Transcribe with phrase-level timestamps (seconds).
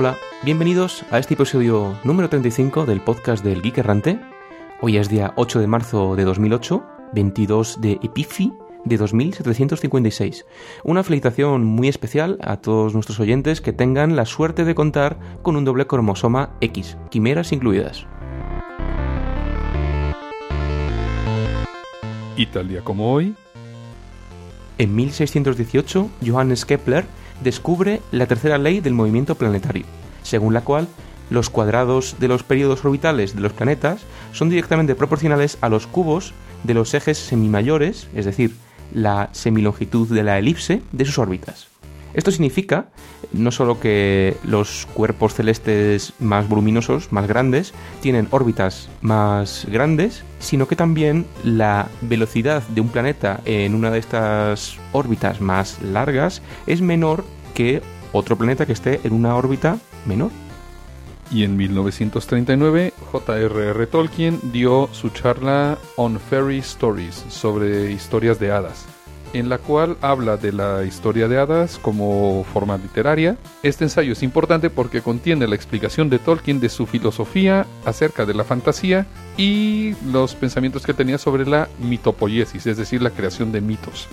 [0.00, 4.20] Hola, bienvenidos a este episodio número 35 del podcast del Geek Errante.
[4.80, 6.84] Hoy es día 8 de marzo de 2008,
[7.14, 8.52] 22 de Epifi
[8.84, 10.46] de 2756.
[10.84, 15.56] Una felicitación muy especial a todos nuestros oyentes que tengan la suerte de contar con
[15.56, 18.06] un doble cromosoma X, quimeras incluidas.
[22.36, 23.34] Y tal día como hoy,
[24.80, 27.04] En 1618, Johannes Kepler
[27.42, 29.84] descubre la tercera ley del movimiento planetario,
[30.22, 30.88] según la cual
[31.30, 34.02] los cuadrados de los periodos orbitales de los planetas
[34.32, 36.32] son directamente proporcionales a los cubos
[36.64, 38.54] de los ejes semimayores, es decir,
[38.92, 41.68] la semilongitud de la elipse de sus órbitas.
[42.14, 42.88] Esto significa
[43.32, 50.68] no solo que los cuerpos celestes más voluminosos, más grandes, tienen órbitas más grandes, sino
[50.68, 56.80] que también la velocidad de un planeta en una de estas órbitas más largas es
[56.80, 60.30] menor que otro planeta que esté en una órbita menor.
[61.30, 63.86] y en 1939, J.R.R.
[63.88, 68.86] Tolkien dio su charla On Fairy Stories sobre historias de hadas,
[69.32, 73.36] en la cual habla de la historia de hadas como forma literaria.
[73.62, 78.34] Este ensayo es importante porque contiene la explicación de Tolkien de su filosofía acerca de
[78.34, 79.06] la fantasía
[79.36, 84.08] y los pensamientos que tenía sobre la mitopoiesis, es decir, la creación de mitos.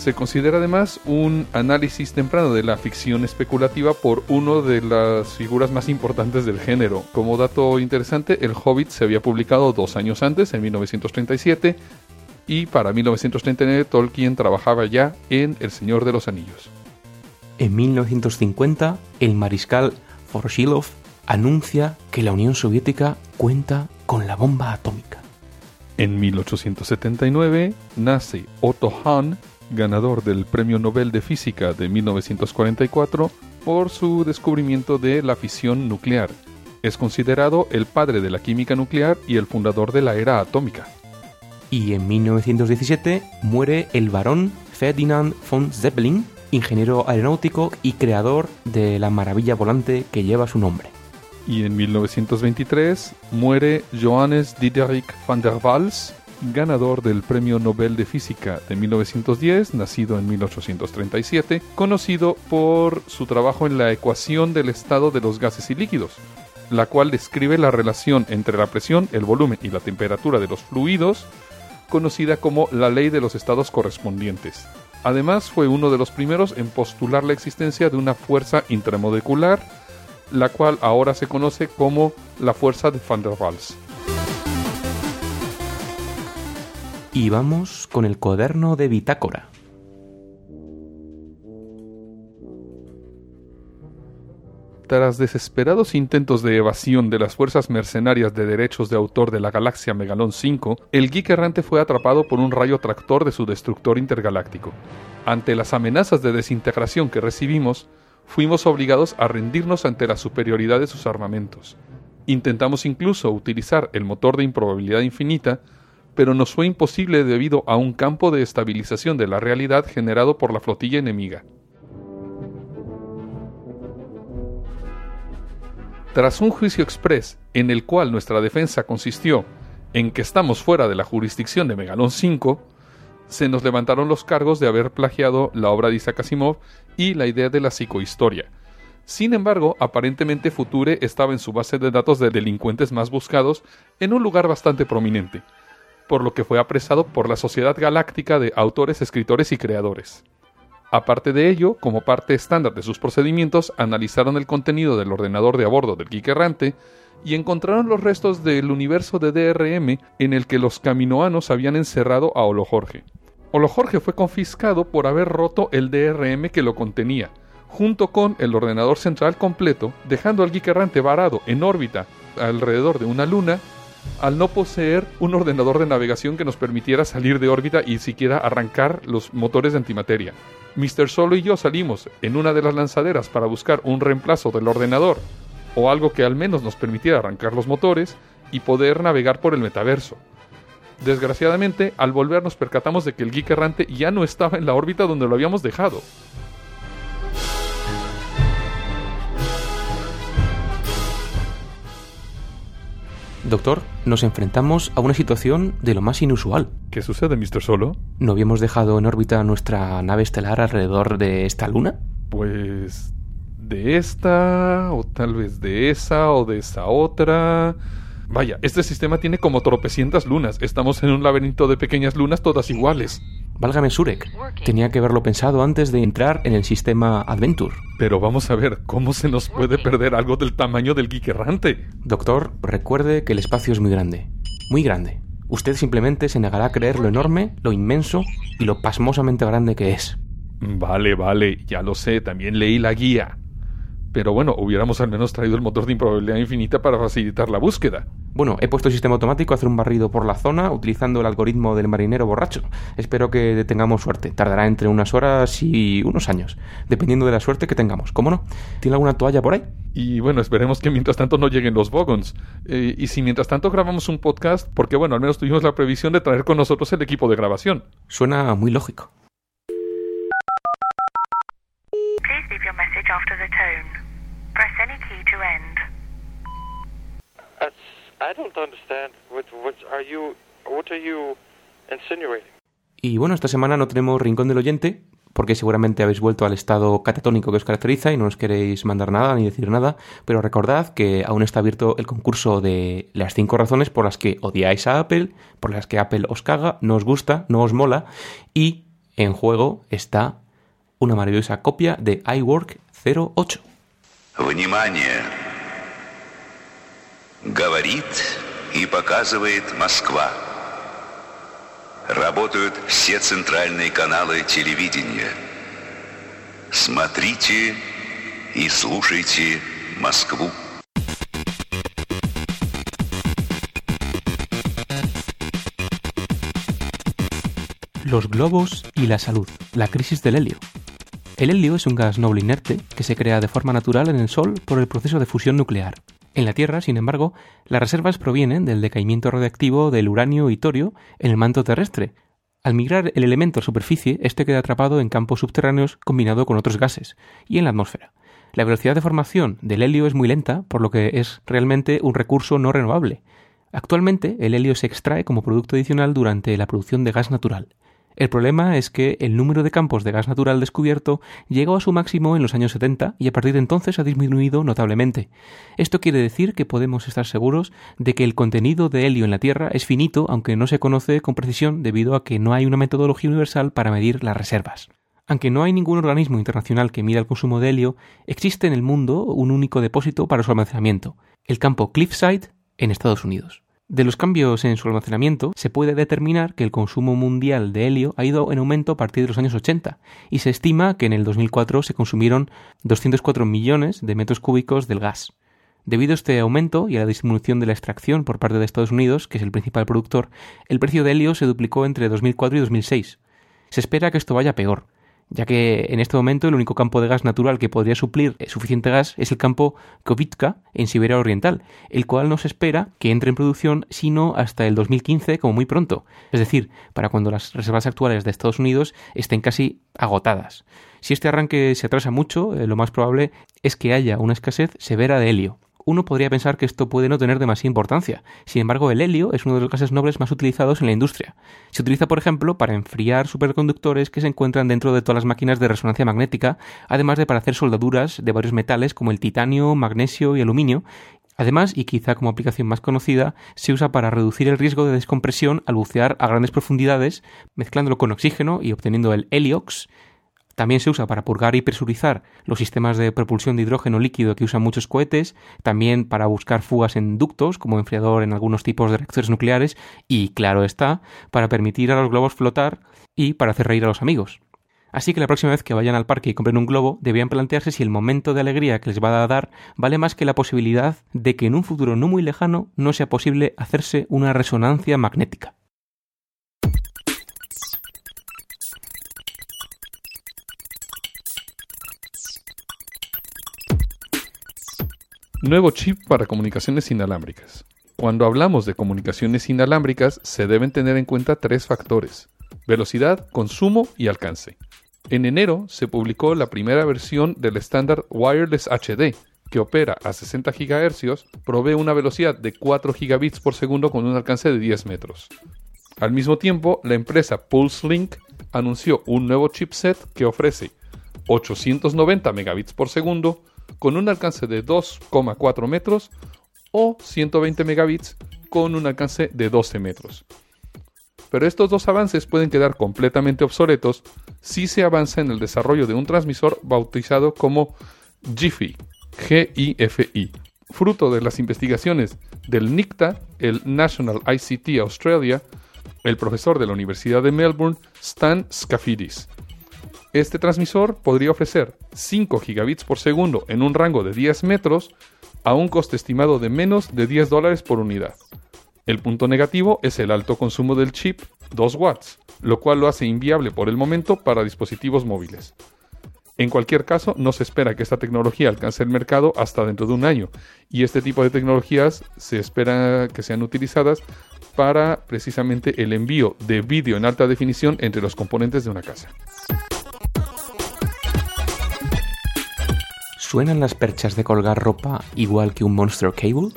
[0.00, 5.70] Se considera además un análisis temprano de la ficción especulativa por uno de las figuras
[5.70, 7.04] más importantes del género.
[7.12, 11.76] Como dato interesante, El Hobbit se había publicado dos años antes, en 1937,
[12.50, 16.68] y para 1939 Tolkien trabajaba ya en El Señor de los Anillos.
[17.58, 19.92] En 1950, el mariscal
[20.32, 20.84] Vorshilov
[21.26, 25.22] anuncia que la Unión Soviética cuenta con la bomba atómica.
[25.96, 29.38] En 1879 nace Otto Hahn,
[29.70, 33.30] ganador del Premio Nobel de Física de 1944
[33.64, 36.30] por su descubrimiento de la fisión nuclear.
[36.82, 40.88] Es considerado el padre de la química nuclear y el fundador de la era atómica.
[41.70, 49.10] Y en 1917 muere el barón Ferdinand von Zeppelin, ingeniero aeronáutico y creador de la
[49.10, 50.90] maravilla volante que lleva su nombre.
[51.46, 56.12] Y en 1923 muere Johannes Diderik van der Waals,
[56.54, 63.66] ganador del Premio Nobel de Física de 1910, nacido en 1837, conocido por su trabajo
[63.66, 66.12] en la ecuación del estado de los gases y líquidos,
[66.70, 70.60] la cual describe la relación entre la presión, el volumen y la temperatura de los
[70.60, 71.26] fluidos,
[71.90, 74.66] conocida como la ley de los estados correspondientes.
[75.04, 79.60] Además, fue uno de los primeros en postular la existencia de una fuerza intramolecular,
[80.32, 83.76] la cual ahora se conoce como la fuerza de Van der Waals.
[87.12, 89.49] Y vamos con el cuaderno de bitácora.
[94.90, 99.52] Tras desesperados intentos de evasión de las fuerzas mercenarias de derechos de autor de la
[99.52, 103.98] galaxia Megalón 5, el geek errante fue atrapado por un rayo tractor de su destructor
[103.98, 104.72] intergaláctico.
[105.26, 107.86] Ante las amenazas de desintegración que recibimos,
[108.26, 111.76] fuimos obligados a rendirnos ante la superioridad de sus armamentos.
[112.26, 115.60] Intentamos incluso utilizar el motor de improbabilidad infinita,
[116.16, 120.52] pero nos fue imposible debido a un campo de estabilización de la realidad generado por
[120.52, 121.44] la flotilla enemiga.
[126.12, 129.44] Tras un juicio express en el cual nuestra defensa consistió
[129.92, 132.60] en que estamos fuera de la jurisdicción de Megalón 5,
[133.28, 136.56] se nos levantaron los cargos de haber plagiado la obra de Isaac Asimov
[136.96, 138.50] y la idea de la psicohistoria.
[139.04, 143.62] Sin embargo, aparentemente Future estaba en su base de datos de delincuentes más buscados
[144.00, 145.42] en un lugar bastante prominente,
[146.08, 150.24] por lo que fue apresado por la Sociedad Galáctica de Autores, Escritores y Creadores.
[150.90, 155.64] Aparte de ello, como parte estándar de sus procedimientos, analizaron el contenido del ordenador de
[155.64, 156.74] a bordo del Geek Errante
[157.24, 162.32] y encontraron los restos del universo de DRM en el que los caminoanos habían encerrado
[162.34, 163.04] a Olo Jorge.
[163.52, 167.30] Olo Jorge fue confiscado por haber roto el DRM que lo contenía,
[167.68, 172.06] junto con el ordenador central completo, dejando al Geek Errante varado en órbita
[172.36, 173.60] alrededor de una luna
[174.20, 178.38] al no poseer un ordenador de navegación que nos permitiera salir de órbita y siquiera
[178.38, 180.32] arrancar los motores de antimateria.
[180.76, 181.08] Mr.
[181.08, 185.18] Solo y yo salimos en una de las lanzaderas para buscar un reemplazo del ordenador
[185.74, 188.16] o algo que al menos nos permitiera arrancar los motores
[188.52, 190.16] y poder navegar por el metaverso.
[191.04, 194.74] Desgraciadamente, al volver nos percatamos de que el geek errante ya no estaba en la
[194.74, 196.02] órbita donde lo habíamos dejado.
[203.44, 206.68] Doctor, nos enfrentamos a una situación de lo más inusual.
[206.90, 207.62] ¿Qué sucede, Mr.
[207.62, 207.96] Solo?
[208.18, 212.00] ¿No habíamos dejado en órbita nuestra nave estelar alrededor de esta luna?
[212.28, 213.14] Pues
[213.56, 217.76] de esta, o tal vez de esa, o de esa otra.
[218.32, 220.58] Vaya, este sistema tiene como tropecientas lunas.
[220.62, 223.20] Estamos en un laberinto de pequeñas lunas todas iguales.
[223.58, 224.30] Válgame Surek,
[224.64, 227.74] tenía que haberlo pensado antes de entrar en el sistema Adventure.
[227.98, 231.88] Pero vamos a ver, ¿cómo se nos puede perder algo del tamaño del geek errante?
[232.04, 234.30] Doctor, recuerde que el espacio es muy grande.
[234.70, 235.20] Muy grande.
[235.48, 238.22] Usted simplemente se negará a creer lo enorme, lo inmenso
[238.60, 240.16] y lo pasmosamente grande que es.
[240.60, 243.39] Vale, vale, ya lo sé, también leí la guía.
[244.12, 248.06] Pero bueno, hubiéramos al menos traído el motor de improbabilidad infinita para facilitar la búsqueda.
[248.32, 251.26] Bueno, he puesto el sistema automático a hacer un barrido por la zona utilizando el
[251.26, 252.62] algoritmo del marinero borracho.
[252.96, 254.30] Espero que tengamos suerte.
[254.30, 258.12] Tardará entre unas horas y unos años, dependiendo de la suerte que tengamos.
[258.12, 258.44] ¿Cómo no?
[258.80, 259.64] ¿Tiene alguna toalla por ahí?
[259.94, 262.34] Y bueno, esperemos que mientras tanto no lleguen los Bogons.
[262.66, 266.12] Eh, y si mientras tanto grabamos un podcast, porque bueno, al menos tuvimos la previsión
[266.12, 267.84] de traer con nosotros el equipo de grabación.
[268.08, 269.10] Suena muy lógico.
[278.21, 279.13] I don't understand.
[279.29, 280.35] What, what are you?
[280.65, 281.35] What are you
[281.91, 282.55] insinuating?
[283.01, 285.03] Y bueno, esta semana no tenemos Rincón del Oyente,
[285.35, 289.11] porque seguramente habéis vuelto al estado catatónico que os caracteriza y no os queréis mandar
[289.11, 293.57] nada ni decir nada, pero recordad que aún está abierto el concurso de las cinco
[293.57, 297.03] razones por las que odiáis a Apple, por las que Apple os caga, no os
[297.03, 298.05] gusta, no os mola,
[298.53, 298.85] y
[299.17, 300.39] en juego está
[300.99, 303.59] una maravillosa copia de iWork 08.
[304.39, 305.38] Внимание!
[307.44, 308.04] Говорит
[308.74, 310.30] и показывает Москва.
[312.06, 315.32] Работают все центральные каналы телевидения.
[316.70, 317.74] Смотрите
[318.54, 319.58] и слушайте
[320.00, 320.50] Москву.
[328.04, 330.58] Los globos y la salud, la crisis del helio.
[331.38, 334.28] El helio es un gas noble inerte que se crea de forma natural en el
[334.28, 335.94] Sol por el proceso de fusión nuclear.
[336.34, 337.32] En la Tierra, sin embargo,
[337.66, 342.14] las reservas provienen del decaimiento radiactivo del uranio y torio en el manto terrestre.
[342.62, 346.78] Al migrar el elemento a superficie, este queda atrapado en campos subterráneos combinado con otros
[346.78, 347.16] gases
[347.48, 348.12] y en la atmósfera.
[348.52, 352.14] La velocidad de formación del helio es muy lenta, por lo que es realmente un
[352.14, 353.22] recurso no renovable.
[353.72, 357.68] Actualmente, el helio se extrae como producto adicional durante la producción de gas natural.
[358.16, 361.92] El problema es que el número de campos de gas natural descubierto llegó a su
[361.92, 365.28] máximo en los años 70 y a partir de entonces ha disminuido notablemente.
[365.76, 369.38] Esto quiere decir que podemos estar seguros de que el contenido de helio en la
[369.38, 372.76] Tierra es finito, aunque no se conoce con precisión debido a que no hay una
[372.76, 374.88] metodología universal para medir las reservas.
[375.26, 378.82] Aunque no hay ningún organismo internacional que mida el consumo de helio, existe en el
[378.82, 383.62] mundo un único depósito para su almacenamiento, el campo Cliffside en Estados Unidos.
[383.90, 388.14] De los cambios en su almacenamiento se puede determinar que el consumo mundial de helio
[388.16, 389.98] ha ido en aumento a partir de los años 80
[390.30, 392.52] y se estima que en el 2004 se consumieron
[392.84, 395.32] 204 millones de metros cúbicos del gas.
[395.86, 398.92] Debido a este aumento y a la disminución de la extracción por parte de Estados
[398.92, 400.28] Unidos, que es el principal productor,
[400.68, 403.18] el precio de helio se duplicó entre 2004 y 2006.
[403.70, 404.84] Se espera que esto vaya peor,
[405.30, 408.90] ya que en este momento el único campo de gas natural que podría suplir suficiente
[408.90, 413.30] gas es el campo Kovitka en Siberia Oriental, el cual no se espera que entre
[413.30, 417.86] en producción sino hasta el 2015 como muy pronto, es decir, para cuando las reservas
[417.86, 420.64] actuales de Estados Unidos estén casi agotadas.
[421.00, 423.30] Si este arranque se atrasa mucho, eh, lo más probable
[423.62, 427.18] es que haya una escasez severa de helio, uno podría pensar que esto puede no
[427.18, 428.22] tener demasiada importancia.
[428.46, 431.34] Sin embargo, el helio es uno de los gases nobles más utilizados en la industria.
[431.70, 435.60] Se utiliza, por ejemplo, para enfriar superconductores que se encuentran dentro de todas las máquinas
[435.60, 436.58] de resonancia magnética,
[436.88, 440.84] además de para hacer soldaduras de varios metales como el titanio, magnesio y aluminio.
[441.36, 445.62] Además, y quizá como aplicación más conocida, se usa para reducir el riesgo de descompresión
[445.64, 447.22] al bucear a grandes profundidades,
[447.54, 449.88] mezclándolo con oxígeno y obteniendo el heliox,
[450.60, 454.44] también se usa para purgar y presurizar los sistemas de propulsión de hidrógeno líquido que
[454.44, 458.98] usan muchos cohetes, también para buscar fugas en ductos como enfriador en algunos tipos de
[458.98, 461.00] reactores nucleares y, claro está,
[461.30, 462.80] para permitir a los globos flotar
[463.16, 464.40] y para hacer reír a los amigos.
[464.92, 467.72] Así que la próxima vez que vayan al parque y compren un globo, deberían plantearse
[467.72, 469.48] si el momento de alegría que les va a dar
[469.78, 473.08] vale más que la posibilidad de que en un futuro no muy lejano no sea
[473.08, 475.54] posible hacerse una resonancia magnética.
[485.42, 487.64] Nuevo chip para comunicaciones inalámbricas.
[487.96, 492.28] Cuando hablamos de comunicaciones inalámbricas se deben tener en cuenta tres factores.
[492.66, 494.58] Velocidad, consumo y alcance.
[495.08, 499.16] En enero se publicó la primera versión del estándar Wireless HD,
[499.50, 504.16] que opera a 60 GHz, provee una velocidad de 4 gigabits por segundo con un
[504.16, 505.28] alcance de 10 metros.
[506.00, 508.16] Al mismo tiempo, la empresa PulseLink
[508.52, 510.70] anunció un nuevo chipset que ofrece
[511.28, 513.42] 890 megabits por segundo,
[513.80, 516.12] con un alcance de 2,4 metros
[516.70, 518.16] o 120 megabits
[518.48, 520.24] con un alcance de 12 metros.
[521.30, 524.02] Pero estos dos avances pueden quedar completamente obsoletos
[524.40, 527.74] si se avanza en el desarrollo de un transmisor bautizado como
[528.36, 528.76] GIFI,
[529.26, 530.32] GIFI,
[530.68, 532.18] fruto de las investigaciones
[532.48, 535.40] del NICTA, el National ICT Australia,
[536.04, 539.28] el profesor de la Universidad de Melbourne, Stan Scafidis.
[540.12, 544.92] Este transmisor podría ofrecer 5 gigabits por segundo en un rango de 10 metros
[545.44, 548.16] a un coste estimado de menos de 10 dólares por unidad.
[548.86, 551.20] El punto negativo es el alto consumo del chip,
[551.54, 555.54] 2 watts, lo cual lo hace inviable por el momento para dispositivos móviles.
[556.38, 559.92] En cualquier caso, no se espera que esta tecnología alcance el mercado hasta dentro de
[559.92, 560.28] un año,
[560.70, 564.02] y este tipo de tecnologías se espera que sean utilizadas
[564.56, 569.10] para precisamente el envío de vídeo en alta definición entre los componentes de una casa.
[573.30, 576.48] ¿Suenan las perchas de colgar ropa igual que un Monster Cable?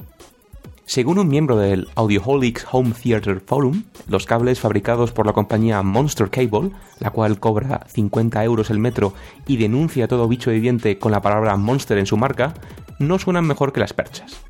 [0.86, 6.32] Según un miembro del Audioholics Home Theater Forum, los cables fabricados por la compañía Monster
[6.32, 9.14] Cable, la cual cobra 50 euros el metro
[9.46, 12.56] y denuncia a todo bicho viviente con la palabra Monster en su marca,
[12.98, 14.42] no suenan mejor que las perchas.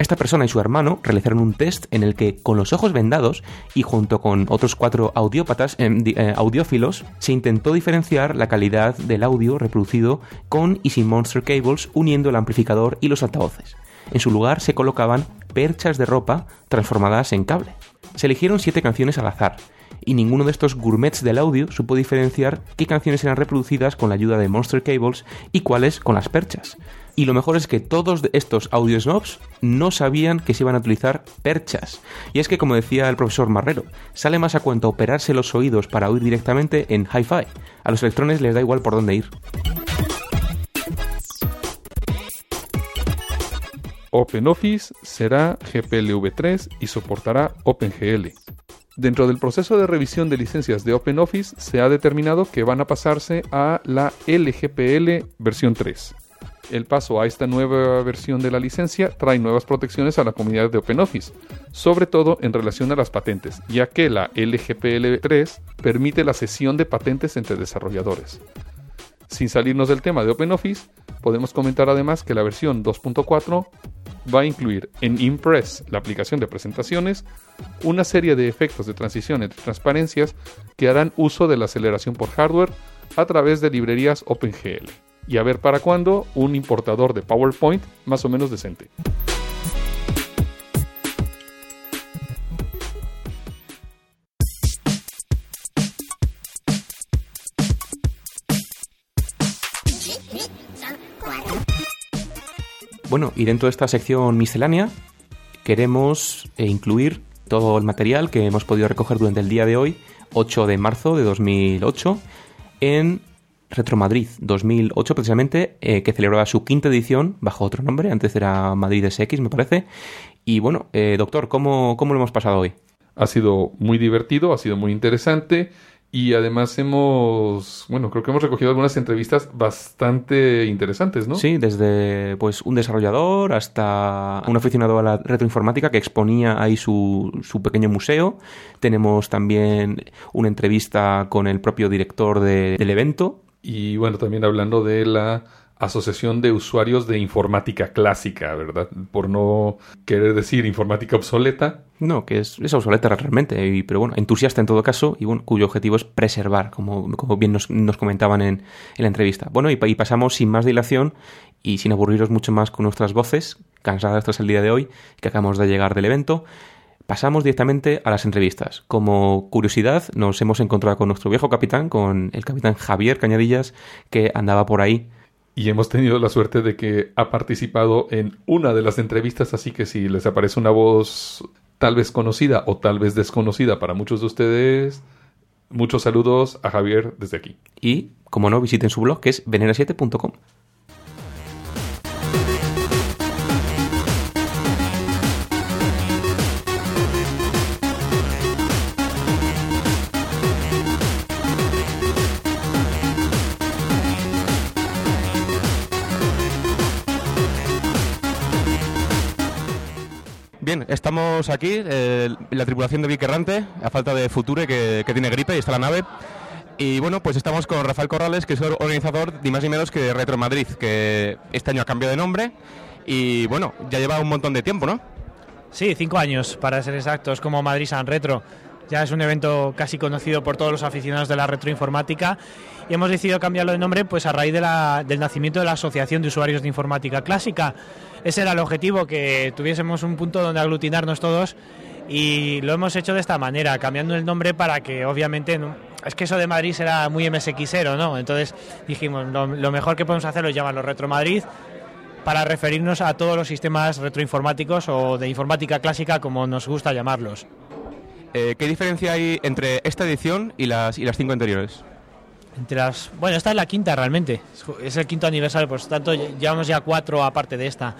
[0.00, 3.44] Esta persona y su hermano realizaron un test en el que, con los ojos vendados
[3.74, 9.22] y junto con otros cuatro audiópatas, di- eh, audiófilos, se intentó diferenciar la calidad del
[9.22, 13.76] audio reproducido con y sin Monster Cables uniendo el amplificador y los altavoces.
[14.10, 17.74] En su lugar se colocaban perchas de ropa transformadas en cable.
[18.14, 19.56] Se eligieron siete canciones al azar,
[20.02, 24.14] y ninguno de estos gourmets del audio supo diferenciar qué canciones eran reproducidas con la
[24.14, 26.78] ayuda de Monster Cables y cuáles con las perchas.
[27.16, 30.78] Y lo mejor es que todos estos audio snobs no sabían que se iban a
[30.78, 32.00] utilizar perchas.
[32.32, 35.86] Y es que, como decía el profesor Marrero, sale más a cuenta operarse los oídos
[35.86, 37.46] para oír directamente en hi-fi.
[37.84, 39.30] A los electrones les da igual por dónde ir.
[44.12, 48.32] OpenOffice será GPLv3 y soportará OpenGL.
[48.96, 52.86] Dentro del proceso de revisión de licencias de OpenOffice se ha determinado que van a
[52.86, 56.14] pasarse a la LGPL versión 3.
[56.70, 60.70] El paso a esta nueva versión de la licencia trae nuevas protecciones a la comunidad
[60.70, 61.32] de OpenOffice,
[61.72, 66.76] sobre todo en relación a las patentes, ya que la LGPL 3 permite la cesión
[66.76, 68.40] de patentes entre desarrolladores.
[69.26, 70.88] Sin salirnos del tema de OpenOffice,
[71.20, 73.66] podemos comentar además que la versión 2.4
[74.32, 77.24] va a incluir en Impress, la aplicación de presentaciones,
[77.82, 80.36] una serie de efectos de transición entre transparencias
[80.76, 82.70] que harán uso de la aceleración por hardware
[83.16, 85.09] a través de librerías OpenGL.
[85.30, 88.90] Y a ver para cuándo un importador de PowerPoint más o menos decente.
[103.08, 104.88] Bueno, y dentro de esta sección miscelánea
[105.62, 109.96] queremos eh, incluir todo el material que hemos podido recoger durante el día de hoy,
[110.32, 112.18] 8 de marzo de 2008,
[112.80, 113.20] en
[113.70, 118.74] Retro Madrid 2008 precisamente, eh, que celebraba su quinta edición bajo otro nombre, antes era
[118.74, 119.86] Madrid SX me parece.
[120.44, 122.72] Y bueno, eh, doctor, ¿cómo, ¿cómo lo hemos pasado hoy?
[123.14, 125.70] Ha sido muy divertido, ha sido muy interesante
[126.12, 131.34] y además hemos, bueno, creo que hemos recogido algunas entrevistas bastante interesantes, ¿no?
[131.36, 137.30] Sí, desde pues un desarrollador hasta un aficionado a la retroinformática que exponía ahí su,
[137.42, 138.38] su pequeño museo.
[138.80, 143.42] Tenemos también una entrevista con el propio director de- del evento.
[143.62, 145.44] Y bueno, también hablando de la
[145.78, 148.88] Asociación de Usuarios de Informática Clásica, ¿verdad?
[149.10, 151.84] Por no querer decir informática obsoleta.
[151.98, 155.42] No, que es, es obsoleta realmente, y- pero bueno, entusiasta en todo caso, y bueno,
[155.44, 158.62] cuyo objetivo es preservar, como, como bien nos, nos comentaban en,
[158.98, 159.48] la entrevista.
[159.50, 161.14] Bueno, y, y pasamos sin más dilación
[161.62, 164.88] y sin aburriros mucho más con nuestras voces, cansadas tras el día de hoy,
[165.20, 166.44] que acabamos de llegar del evento.
[167.10, 168.84] Pasamos directamente a las entrevistas.
[168.86, 173.74] Como curiosidad, nos hemos encontrado con nuestro viejo capitán, con el capitán Javier Cañadillas,
[174.10, 175.08] que andaba por ahí
[175.56, 179.72] Y hemos tenido la suerte de que ha participado en una de las entrevistas, así
[179.72, 181.42] que si les aparece una voz
[181.78, 185.02] tal vez conocida o tal vez desconocida para muchos de ustedes,
[185.68, 187.56] muchos saludos a Javier desde aquí.
[187.80, 190.30] y, como no, visiten su blog que es venera7.com.
[210.70, 215.28] Bien, estamos aquí, eh, la tripulación de Vic Errante, a falta de Future que, tiene
[215.28, 216.04] gripe y está la nave.
[216.78, 219.90] Y bueno, pues estamos con Rafael Corrales, que es el organizador ni más ni menos
[219.90, 222.52] que Retro Madrid, que este año ha cambiado de nombre
[223.04, 225.00] y bueno, ya lleva un montón de tiempo, ¿no?
[225.72, 228.40] Sí, cinco años para ser exactos, como Madrid San Retro.
[228.90, 232.36] Ya es un evento casi conocido por todos los aficionados de la retroinformática
[232.88, 235.72] y hemos decidido cambiarlo de nombre pues a raíz de la- del nacimiento de la
[235.72, 237.74] Asociación de Usuarios de Informática Clásica.
[238.24, 241.54] Ese era el objetivo, que tuviésemos un punto donde aglutinarnos todos
[242.08, 245.56] y lo hemos hecho de esta manera, cambiando el nombre para que obviamente...
[245.58, 248.18] no- es que eso de Madrid será muy MSXero, ¿no?
[248.18, 248.54] Entonces
[248.88, 251.44] dijimos, lo, lo mejor que podemos hacer es llamarlo Retro Madrid
[252.24, 257.46] para referirnos a todos los sistemas retroinformáticos o de informática clásica como nos gusta llamarlos.
[258.32, 261.82] Eh, ¿Qué diferencia hay entre esta edición y las, y las cinco anteriores?
[262.56, 264.40] Entre las, bueno, esta es la quinta realmente,
[264.82, 267.94] es el quinto aniversario, por tanto lle- llevamos ya cuatro aparte de esta.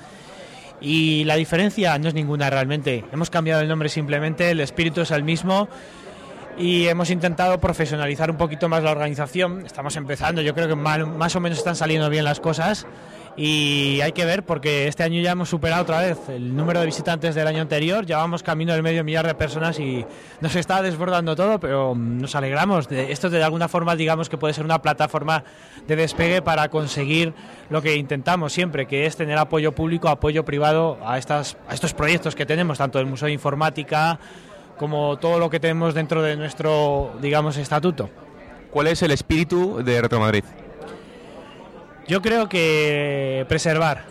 [0.81, 5.11] Y la diferencia no es ninguna realmente, hemos cambiado el nombre simplemente, el espíritu es
[5.11, 5.69] el mismo
[6.59, 9.65] y hemos intentado profesionalizar un poquito más la organización.
[9.67, 12.87] Estamos empezando, yo creo que mal- más o menos están saliendo bien las cosas
[13.43, 16.85] y hay que ver porque este año ya hemos superado otra vez el número de
[16.85, 20.05] visitantes del año anterior, ya vamos camino del medio millar de personas y
[20.43, 22.87] nos está desbordando todo, pero mm, nos alegramos.
[22.91, 25.43] Esto de alguna forma digamos que puede ser una plataforma
[25.87, 27.33] de despegue para conseguir
[27.71, 31.95] lo que intentamos siempre, que es tener apoyo público, apoyo privado a, estas, a estos
[31.95, 34.21] proyectos que tenemos, tanto el Museo de Informática,
[34.77, 38.11] como todo lo que tenemos dentro de nuestro, digamos, estatuto.
[38.71, 40.45] ¿Cuál es el espíritu de Retro Madrid?
[42.11, 44.03] Yo creo que preservar.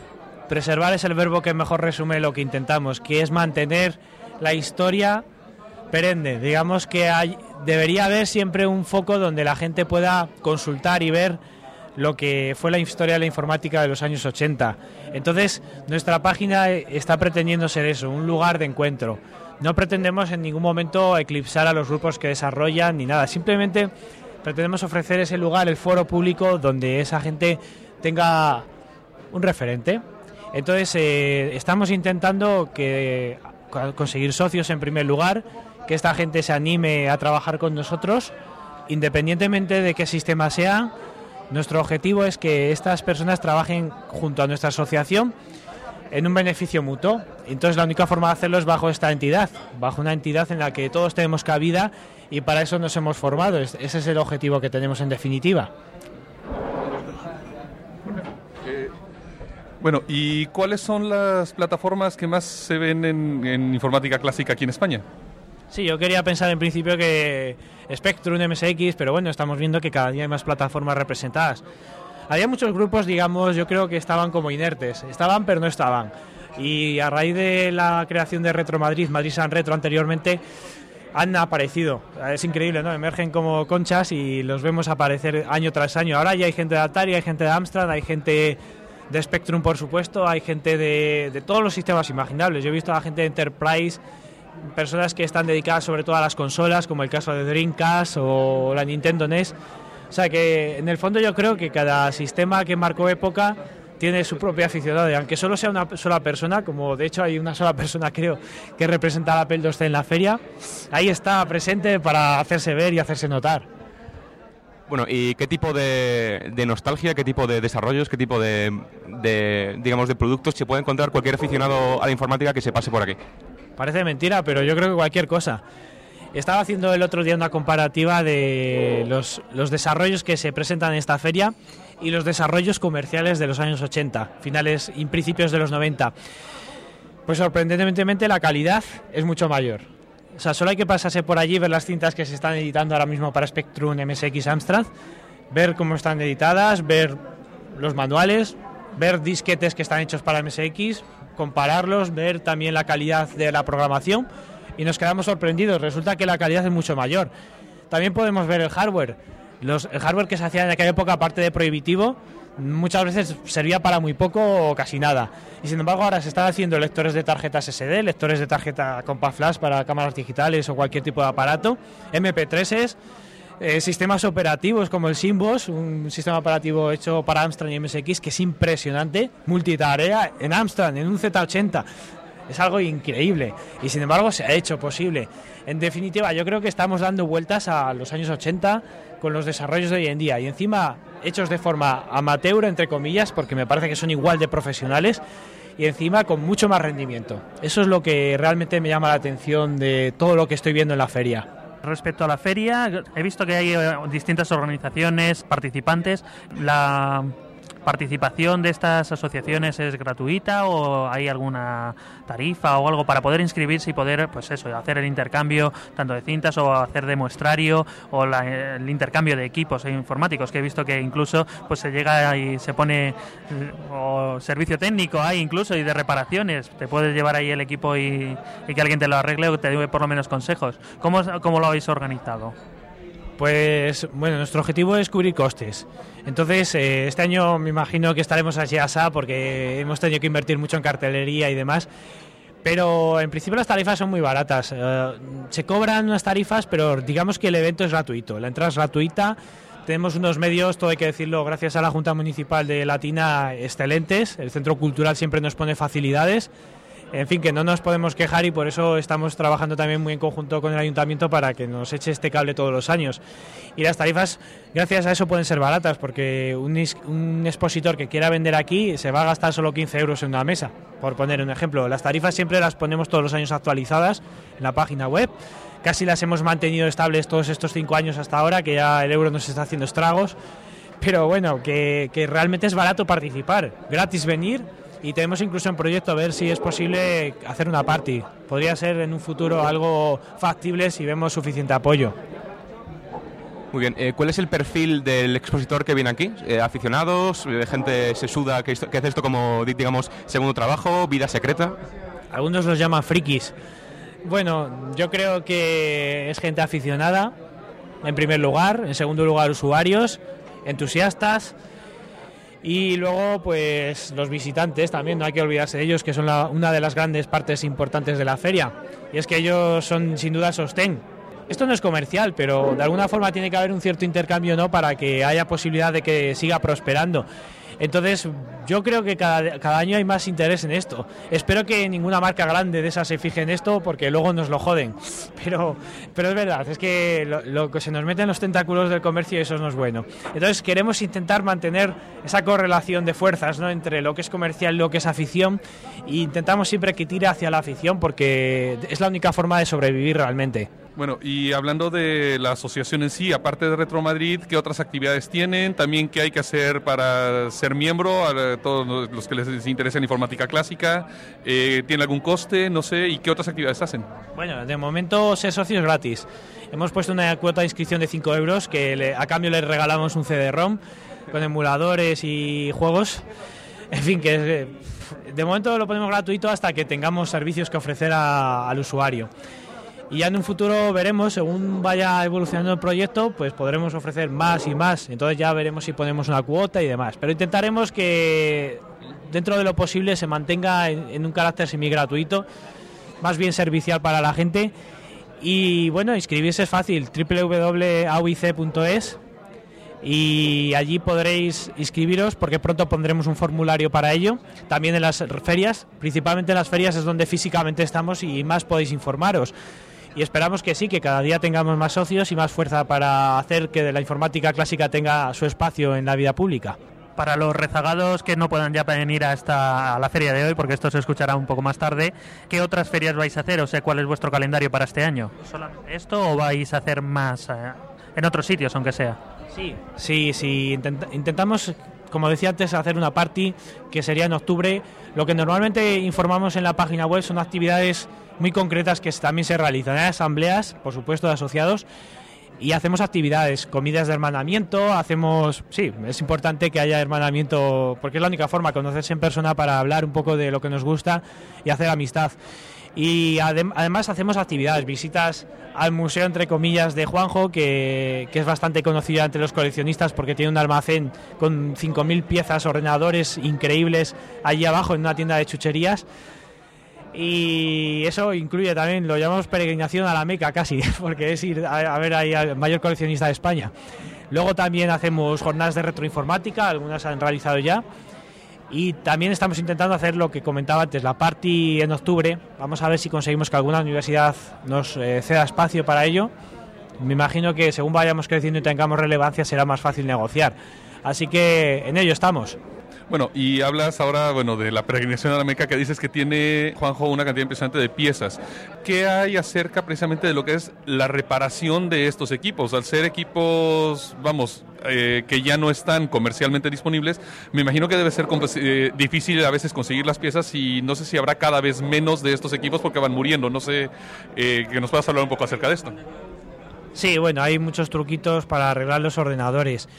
[0.48, 4.00] Preservar es el verbo que mejor resume lo que intentamos, que es mantener
[4.40, 5.26] la historia
[5.92, 6.40] perenne.
[6.40, 11.40] Digamos que hay, debería haber siempre un foco donde la gente pueda consultar y ver
[11.98, 14.78] lo que fue la historia de la informática de los años 80.
[15.12, 19.20] Entonces, nuestra página está pretendiendo ser eso, un lugar de encuentro.
[19.60, 23.28] No pretendemos en ningún momento eclipsar a los grupos que desarrollan ni nada.
[23.28, 23.90] Simplemente
[24.42, 27.60] pretendemos ofrecer ese lugar, el foro público, donde esa gente
[28.02, 28.64] tenga
[29.32, 30.02] un referente.
[30.54, 32.70] Entonces, eh, estamos intentando
[33.96, 35.44] conseguir socios en primer lugar,
[35.88, 38.34] que esta gente se anime a trabajar con nosotros,
[38.88, 40.92] independientemente de qué sistema sea.
[41.52, 45.34] Nuestro objetivo es que estas personas trabajen junto a nuestra asociación
[46.12, 47.22] en un beneficio mutuo.
[47.48, 50.74] Entonces la única forma de hacerlo es bajo esta entidad, bajo una entidad en la
[50.74, 51.92] que todos tenemos cabida
[52.32, 53.60] y para eso nos hemos formado.
[53.60, 55.72] Es- Ese es el objetivo que tenemos en definitiva.
[59.82, 64.72] Bueno, ¿y cuáles son las plataformas que más se ven en, informática clásica aquí en
[64.72, 65.02] España?
[65.70, 67.56] Sí, yo quería pensar en principio que
[67.94, 71.64] Spectrum, MSX, pero bueno, estamos viendo que cada día hay más plataformas representadas.
[72.28, 75.04] Había muchos grupos, digamos, yo creo que estaban como inertes.
[75.10, 76.12] Estaban, pero no estaban.
[76.58, 80.40] Y a raíz de la creación de Retro Madrid, Madrid San Retro anteriormente,
[81.14, 82.02] han aparecido.
[82.32, 82.94] Es increíble, ¿no?
[82.94, 86.18] Emergen como conchas y los vemos aparecer año tras año.
[86.18, 88.58] Ahora ya hay gente de Atari, hay gente de Amstrad, hay gente
[89.10, 92.64] de Spectrum, por supuesto, hay gente de, de todos los sistemas imaginables.
[92.64, 94.00] Yo he visto a la gente de Enterprise,
[94.76, 98.74] personas que están dedicadas sobre todo a las consolas, como el caso de Dreamcast o
[98.76, 99.54] la Nintendo NES.
[100.10, 103.56] O sea que en el fondo yo creo que cada sistema que marcó época
[104.00, 107.38] tiene su propio aficionado y aunque solo sea una sola persona, como de hecho hay
[107.38, 108.40] una sola persona creo
[108.78, 110.40] que representa al Apple II en la feria,
[110.92, 113.79] ahí está presente para hacerse ver y hacerse notar.
[114.90, 118.76] Bueno, ¿y qué tipo de, de nostalgia, qué tipo de desarrollos, qué tipo de,
[119.22, 122.90] de, digamos, de productos se puede encontrar cualquier aficionado a la informática que se pase
[122.90, 123.16] por aquí?
[123.78, 125.62] Parece mentira, pero yo creo que cualquier cosa.
[126.34, 130.98] Estaba haciendo el otro día una comparativa de los, los desarrollos que se presentan en
[130.98, 131.54] esta feria
[132.02, 136.14] y los desarrollos comerciales de los años 80, finales y principios de los 90.
[137.26, 139.99] Pues sorprendentemente la calidad es mucho mayor.
[140.40, 142.96] O sea, solo hay que pasarse por allí, ver las cintas que se están editando
[142.96, 144.86] ahora mismo para Spectrum, MSX, Amstrad,
[145.52, 147.18] ver cómo están editadas, ver
[147.78, 148.56] los manuales,
[148.98, 151.04] ver disquetes que están hechos para MSX,
[151.36, 154.30] compararlos, ver también la calidad de la programación
[154.78, 155.82] y nos quedamos sorprendidos.
[155.82, 157.30] Resulta que la calidad es mucho mayor.
[157.90, 159.18] También podemos ver el hardware.
[159.60, 162.16] Los, el hardware que se hacía en aquella época, aparte de prohibitivo,
[162.60, 165.32] muchas veces servía para muy poco o casi nada.
[165.64, 169.38] Y sin embargo ahora se están haciendo lectores de tarjetas SD, lectores de tarjeta Compact
[169.38, 171.78] Flash para cámaras digitales o cualquier tipo de aparato,
[172.14, 172.96] MP3s,
[173.62, 178.30] eh, sistemas operativos como el Simbos, un sistema operativo hecho para Amstrad y MSX que
[178.30, 181.84] es impresionante, multitarea en Amstrad, en un Z80.
[182.50, 185.28] Es algo increíble y sin embargo se ha hecho posible.
[185.66, 188.82] En definitiva, yo creo que estamos dando vueltas a los años 80
[189.20, 193.32] con los desarrollos de hoy en día y encima hechos de forma amateur, entre comillas,
[193.32, 195.22] porque me parece que son igual de profesionales
[195.78, 197.42] y encima con mucho más rendimiento.
[197.62, 200.94] Eso es lo que realmente me llama la atención de todo lo que estoy viendo
[200.94, 201.48] en la feria.
[201.82, 206.26] Respecto a la feria, he visto que hay eh, distintas organizaciones, participantes.
[206.60, 207.24] La
[207.84, 211.96] participación de estas asociaciones es gratuita o hay alguna
[212.28, 216.22] tarifa o algo para poder inscribirse y poder, pues eso, hacer el intercambio tanto de
[216.22, 220.84] cintas o hacer de muestrario o la- el intercambio de equipos informáticos que he visto
[220.86, 223.14] que incluso pues se llega y se pone
[223.92, 228.38] o servicio técnico hay incluso y de reparaciones te puedes llevar ahí el equipo y,
[228.68, 231.60] y que alguien te lo arregle o te dé por lo menos consejos ¿cómo, cómo
[231.60, 232.54] lo habéis organizado?
[233.40, 235.88] Pues bueno, nuestro objetivo es cubrir costes.
[236.26, 240.58] Entonces, eh, este año me imagino que estaremos así asá porque hemos tenido que invertir
[240.58, 241.88] mucho en cartelería y demás.
[242.64, 244.74] Pero en principio las tarifas son muy baratas.
[244.76, 245.12] Eh,
[245.52, 248.42] se cobran unas tarifas, pero digamos que el evento es gratuito.
[248.42, 249.38] La entrada es gratuita.
[249.86, 254.38] Tenemos unos medios, todo hay que decirlo, gracias a la Junta Municipal de Latina, excelentes.
[254.38, 256.52] El Centro Cultural siempre nos pone facilidades.
[257.12, 260.20] En fin, que no nos podemos quejar y por eso estamos trabajando también muy en
[260.20, 263.20] conjunto con el ayuntamiento para que nos eche este cable todos los años.
[263.76, 264.40] Y las tarifas,
[264.76, 269.10] gracias a eso, pueden ser baratas, porque un, un expositor que quiera vender aquí se
[269.10, 270.70] va a gastar solo 15 euros en una mesa,
[271.02, 271.88] por poner un ejemplo.
[271.88, 274.22] Las tarifas siempre las ponemos todos los años actualizadas
[274.58, 275.32] en la página web.
[275.84, 279.32] Casi las hemos mantenido estables todos estos cinco años hasta ahora, que ya el euro
[279.32, 280.38] nos está haciendo estragos.
[281.00, 284.62] Pero bueno, que, que realmente es barato participar, gratis venir
[285.02, 288.24] y tenemos incluso en proyecto a ver si es posible hacer una party.
[288.48, 292.14] Podría ser en un futuro algo factible si vemos suficiente apoyo.
[293.72, 296.34] Muy bien, eh, ¿cuál es el perfil del expositor que viene aquí?
[296.48, 297.46] Eh, ¿Aficionados?
[297.46, 301.08] Eh, ¿Gente sesuda que, que hace esto como, di- digamos, segundo trabajo?
[301.08, 301.74] ¿Vida secreta?
[302.32, 303.54] Algunos los llaman frikis.
[304.26, 307.32] Bueno, yo creo que es gente aficionada,
[308.04, 308.84] en primer lugar.
[308.88, 310.20] En segundo lugar, usuarios,
[310.66, 311.56] entusiastas.
[312.62, 316.48] Y luego, pues los visitantes también, no hay que olvidarse de ellos, que son la-
[316.48, 318.74] una de las grandes partes importantes de la feria.
[319.14, 321.00] Y es que ellos son sin duda sostén.
[321.48, 324.70] Esto no es comercial, pero de alguna forma tiene que haber un cierto intercambio, ¿no?
[324.70, 327.26] Para que haya posibilidad de que siga prosperando.
[327.80, 328.28] Entonces,
[328.68, 331.08] yo creo que cada, año hay más interés en esto.
[331.32, 334.60] Espero que ninguna marca grande de esas se fije en esto porque luego nos lo
[334.60, 334.94] joden.
[335.44, 335.78] Pero,
[336.14, 339.02] pero es verdad, es que lo, lo que se nos mete en los tentáculos del
[339.02, 340.06] comercio eso no es bueno.
[340.34, 341.94] Entonces, queremos intentar mantener
[342.26, 343.70] esa correlación de fuerzas ¿no?
[343.70, 345.62] entre lo que es comercial y lo que es afición.
[346.06, 350.18] E intentamos siempre que tire hacia la afición porque es la única forma de sobrevivir
[350.18, 350.70] realmente.
[350.96, 355.30] Bueno, y hablando de la asociación en sí, aparte de Retro Madrid, ¿qué otras actividades
[355.30, 355.74] tienen?
[355.74, 358.26] También, ¿qué hay que hacer para ser miembro?
[358.28, 361.08] A todos los que les interesa en informática clásica.
[361.46, 362.70] Eh, ¿Tiene algún coste?
[362.70, 363.08] No sé.
[363.08, 364.04] ¿Y qué otras actividades hacen?
[364.36, 366.28] Bueno, de momento ser socio es gratis.
[366.72, 370.18] Hemos puesto una cuota de inscripción de 5 euros que le- a cambio les regalamos
[370.18, 370.80] un CD-ROM
[371.32, 373.24] con emuladores y juegos.
[373.92, 374.68] En fin, que eh,
[375.34, 379.30] de momento lo ponemos gratuito hasta que tengamos servicios que ofrecer a- al usuario.
[380.12, 384.66] Y ya en un futuro veremos, según vaya evolucionando el proyecto, pues podremos ofrecer más
[384.66, 385.08] y más.
[385.10, 387.16] Entonces ya veremos si ponemos una cuota y demás.
[387.20, 388.80] Pero intentaremos que
[389.32, 392.48] dentro de lo posible se mantenga en, un carácter semi gratuito,
[393.22, 394.72] más bien servicial para la gente.
[395.44, 398.40] Y bueno, inscribirse es fácil, www.auic.es
[400.02, 404.40] y allí podréis inscribiros porque pronto pondremos un formulario para ello.
[404.68, 408.92] También en las ferias, principalmente en las ferias es donde físicamente estamos y más podéis
[408.92, 409.54] informaros.
[410.16, 413.70] Y esperamos que sí, que cada día tengamos más socios y más fuerza para hacer
[413.70, 416.78] que la informática clásica tenga su espacio en la vida pública.
[417.16, 420.56] Para los rezagados que no puedan ya venir a, esta, a la feria de hoy,
[420.56, 422.14] porque esto se escuchará un poco más tarde,
[422.48, 423.60] ¿qué otras ferias vais a hacer?
[423.62, 425.30] O sea, ¿cuál es vuestro calendario para este año?
[425.50, 427.54] ¿Solamente esto o vais a hacer más eh,
[428.16, 429.18] en otros sitios, aunque sea?
[429.54, 430.76] Sí, sí, sí.
[430.78, 431.74] intent- intentamos,
[432.10, 433.54] como decía antes, hacer una party
[433.92, 434.82] que sería en octubre.
[435.16, 438.08] Lo que normalmente informamos en la página web son actividades
[438.40, 439.98] muy concretas que también se realizan.
[439.98, 441.86] Hay asambleas, por supuesto, de asociados.
[442.62, 448.22] Y hacemos actividades, comidas de hermanamiento, hacemos, sí, es importante que haya hermanamiento, porque es
[448.22, 451.24] la única forma, conocerse en persona para hablar un poco de lo que nos gusta
[451.64, 452.34] y hacer amistad.
[452.96, 458.46] Y adem- además hacemos actividades, visitas al museo, entre comillas, de Juanjo, que, que es
[458.46, 464.66] bastante conocido entre los coleccionistas porque tiene un almacén con 5.000 piezas, ordenadores increíbles allí
[464.66, 466.06] abajo en una tienda de chucherías.
[467.14, 471.98] Y eso incluye también, lo llamamos peregrinación a la Meca casi, porque es ir a,
[472.00, 473.72] ver ahí al mayor coleccionista de España.
[474.32, 477.84] Luego también hacemos jornadas de retroinformática, algunas han realizado ya.
[478.72, 482.38] Y también estamos intentando hacer lo que comentaba antes, la party en octubre.
[482.60, 486.30] Vamos a ver si conseguimos que alguna universidad nos eh, ceda espacio para ello.
[487.00, 490.54] Me imagino que según vayamos creciendo y tengamos relevancia será más fácil negociar.
[491.04, 492.60] Así que en ello estamos.
[493.10, 496.76] Bueno, y hablas ahora, bueno, de la peregrinación a la Meca que dices que tiene,
[496.78, 498.40] Juanjo, una cantidad impresionante de piezas.
[498.84, 502.76] ¿Qué hay acerca precisamente de lo que es la reparación de estos equipos?
[502.76, 507.20] Al ser equipos, vamos, eh, que ya no están comercialmente disponibles,
[507.52, 511.04] me imagino que debe ser eh, difícil a veces conseguir las piezas y no sé
[511.04, 513.50] si habrá cada vez menos de estos equipos porque van muriendo.
[513.50, 513.90] No sé,
[514.36, 515.92] eh, que nos puedas hablar un poco acerca de esto.
[516.94, 519.90] Sí, bueno, hay muchos truquitos para arreglar los ordenadores.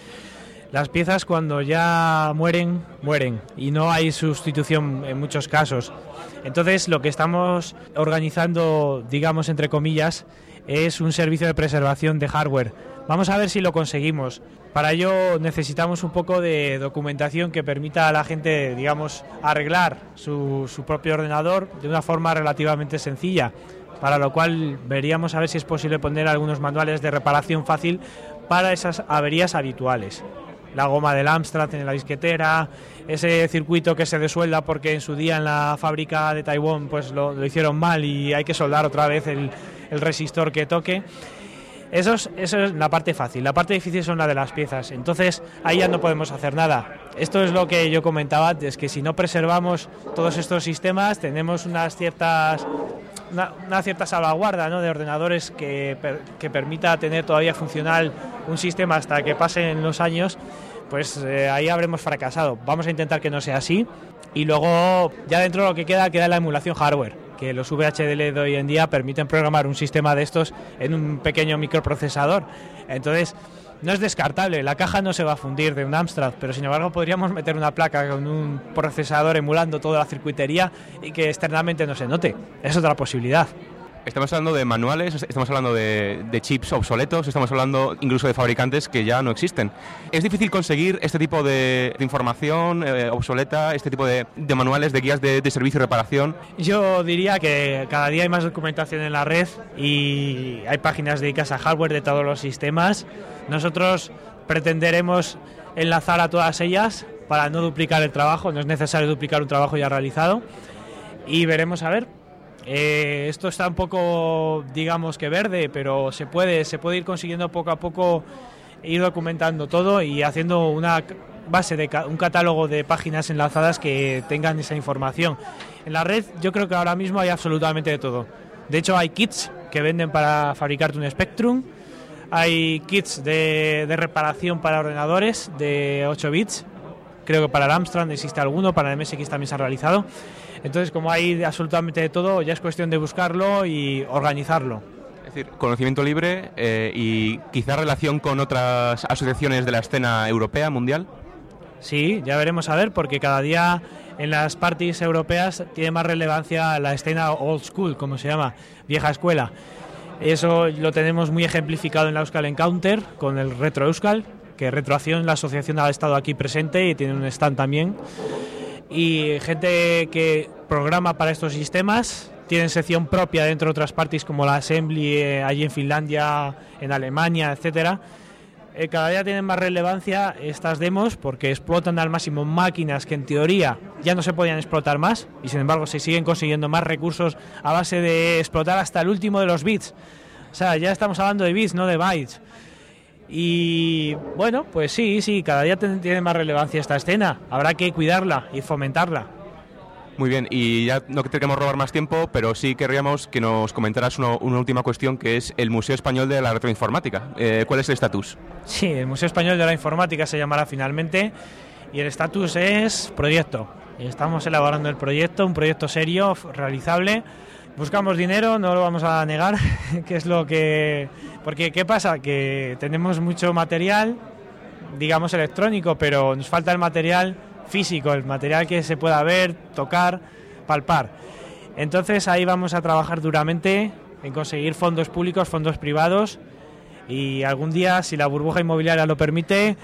[0.73, 5.93] Las piezas cuando ya mueren, mueren y no hay sustitución en muchos casos.
[6.45, 10.27] Entonces lo que estamos organizando, digamos entre comillas,
[10.69, 12.73] es un servicio de preservación de hardware.
[13.09, 14.43] Vamos a ver si lo conseguimos.
[14.73, 20.71] Para ello necesitamos un poco de documentación que permita a la gente, digamos, arreglar su,
[20.87, 23.53] propio ordenador de una forma relativamente sencilla
[24.01, 28.01] para lo cual veríamos a ver si es posible poner algunos manuales de reparación fácil
[28.49, 30.25] para esas averías habituales.
[30.75, 32.69] La goma del Amstrad en la disquetera,
[33.09, 37.11] ese circuito que se desuelda porque en su día en la fábrica de Taiwán pues
[37.13, 39.51] lo, hicieron mal y hay que soldar otra vez el,
[39.91, 41.03] resistor que toque.
[41.91, 43.43] Eso es, eso es la parte fácil.
[43.43, 44.93] La parte difícil son la de las piezas.
[44.93, 46.95] Entonces ahí ya no podemos hacer nada.
[47.19, 51.67] Esto es lo que yo comentaba antes, que si no preservamos todos estos sistemas, tenemos
[51.67, 52.65] unas ciertas
[53.33, 54.81] una, cierta salvaguarda ¿no?
[54.81, 55.97] de ordenadores que,
[56.39, 58.13] que, permita tener todavía funcional
[58.49, 60.39] un sistema hasta que pasen los años,
[60.89, 62.59] pues eh, ahí habremos fracasado.
[62.67, 63.87] Vamos a intentar que no sea así.
[64.35, 68.33] Y luego, ya dentro de lo que queda, queda la emulación hardware, que los VHDL
[68.35, 72.45] de hoy en día permiten programar un sistema de estos en un pequeño microprocesador.
[72.89, 73.35] Entonces,
[73.83, 76.65] no es descartable, la caja no se va a fundir de un Amstrad, pero sin
[76.65, 80.71] embargo podríamos meter una placa con un procesador emulando toda la circuitería
[81.03, 82.35] y que externamente no se note.
[82.63, 83.49] Es otra posibilidad.
[84.07, 89.05] Estamos hablando de manuales, estamos hablando de, chips obsoletos, estamos hablando incluso de fabricantes que
[89.05, 89.71] ya no existen.
[90.11, 95.21] ¿Es difícil conseguir este tipo de, información eh, obsoleta, este tipo de, manuales, de guías
[95.21, 96.35] de, servicio y reparación?
[96.57, 101.53] Yo diría que cada día hay más documentación en la red y hay páginas dedicadas
[101.53, 103.07] a hardware de todos los sistemas.
[103.49, 104.13] Nosotros
[104.47, 105.37] pretenderemos
[105.77, 109.77] enlazar a todas ellas para no duplicar el trabajo, no es necesario duplicar un trabajo
[109.77, 110.43] ya realizado
[111.27, 112.20] y veremos a ver
[112.67, 117.49] eh, esto está un poco, digamos que verde, pero se puede, se puede ir consiguiendo
[117.49, 118.25] poco a poco
[118.83, 121.03] ir documentando todo y haciendo una
[121.49, 125.37] base de un catálogo de páginas enlazadas que tengan esa información.
[125.85, 128.27] En la red yo creo que ahora mismo hay absolutamente de todo.
[128.69, 131.63] De hecho hay kits que venden para fabricarte un Spectrum,
[132.31, 136.65] hay kits de, de reparación para ordenadores de 8 bits,
[137.25, 140.05] creo que para el Amstrad existe alguno, para el MSX también se ha realizado.
[140.63, 144.83] Entonces, como hay absolutamente de todo, ya es cuestión de buscarlo y organizarlo.
[145.27, 150.71] Es decir, conocimiento libre eh, y quizá relación con otras asociaciones de la escena europea,
[150.71, 151.07] mundial.
[151.81, 153.81] Sí, ya veremos a ver, porque cada día
[154.19, 158.55] en las parties europeas tiene más relevancia la escena old school, como se llama,
[158.87, 159.53] vieja escuela.
[160.21, 164.25] Eso lo tenemos muy ejemplificado en la Euskal Encounter con el Retro Euskal,
[164.59, 167.97] que Retroacción, la asociación ha estado aquí presente y tiene un stand también
[168.91, 174.45] y gente que programa para estos sistemas tienen sección propia dentro de otras partes como
[174.45, 178.01] la Assembly eh, allí en Finlandia, en Alemania, etcétera.
[178.75, 183.27] Eh, cada día tienen más relevancia estas demos porque explotan al máximo máquinas que en
[183.27, 187.37] teoría ya no se podían explotar más y sin embargo se siguen consiguiendo más recursos
[187.63, 189.95] a base de explotar hasta el último de los bits.
[190.51, 192.41] O sea, ya estamos hablando de bits, no de bytes.
[193.31, 197.41] Y bueno, pues sí, sí, cada día tiene más relevancia esta escena.
[197.49, 199.27] Habrá que cuidarla y fomentarla.
[200.17, 204.19] Muy bien, y ya no queremos robar más tiempo, pero sí querríamos que nos comentaras
[204.19, 207.29] una, última cuestión que es el Museo Español de la Retroinformática.
[207.39, 208.37] Eh, ¿Cuál es el estatus?
[208.67, 211.33] Sí, el Museo Español de la Informática se llamará finalmente
[211.93, 213.69] y el estatus es proyecto.
[213.99, 217.23] Estamos elaborando el proyecto, un proyecto serio, realizable
[217.77, 219.57] buscamos dinero, no lo vamos a negar,
[220.07, 221.09] que es lo que...
[221.45, 222.19] Porque ¿qué pasa?
[222.19, 224.17] Que tenemos mucho material,
[224.99, 227.37] digamos electrónico, pero nos falta el material
[227.69, 230.21] físico, el material que se pueda ver, tocar,
[230.67, 231.11] palpar.
[231.77, 236.39] Entonces ahí vamos a trabajar duramente en conseguir fondos públicos, fondos privados
[237.09, 239.77] y algún día, si la burbuja inmobiliaria lo permite,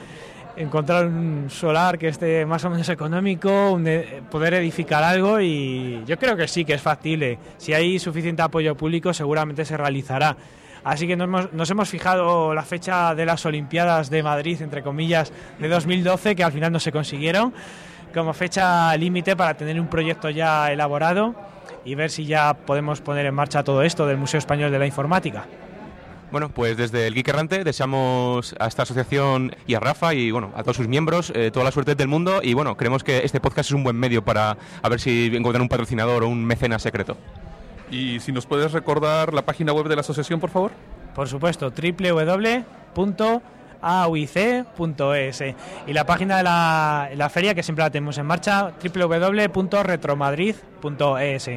[0.56, 6.18] encontrar un solar que esté más o menos económico, e, poder edificar algo y yo
[6.18, 7.38] creo que sí que es factible.
[7.58, 10.36] Si hay suficiente apoyo público seguramente se realizará.
[10.84, 14.82] Así que nos hemos, nos hemos fijado la fecha de las Olimpiadas de Madrid, entre
[14.82, 17.52] comillas, de 2012, que al final no se consiguieron,
[18.14, 21.34] como fecha límite para tener un proyecto ya elaborado
[21.84, 24.86] y ver si ya podemos poner en marcha todo esto del Museo Español de la
[24.86, 25.46] Informática.
[26.32, 30.50] Bueno, pues desde el Geek Errante deseamos a esta asociación y a Rafa y bueno,
[30.56, 33.40] a todos sus miembros eh, toda la suerte del mundo y bueno, creemos que este
[33.40, 36.82] podcast es un buen medio para a ver si encuentran un patrocinador o un mecenas
[36.82, 37.16] secreto.
[37.90, 40.72] Y si nos puedes recordar la página web de la asociación, por favor.
[41.14, 42.64] Por supuesto, www.auic.es
[45.86, 51.50] y la página de la, la feria que siempre la tenemos en marcha www.retromadrid.es.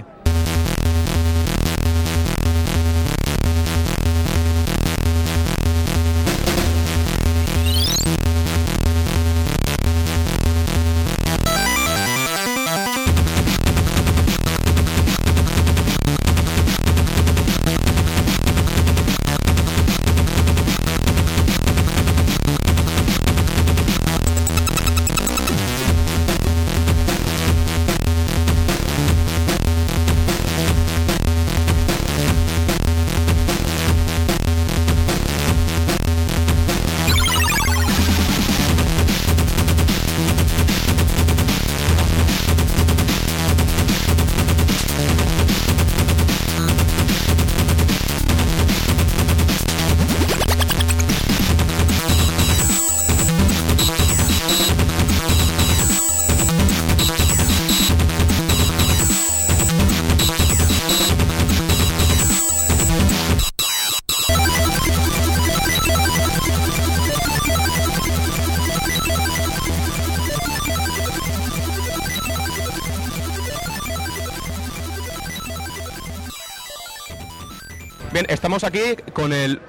[78.60, 79.62] estamos aquí con el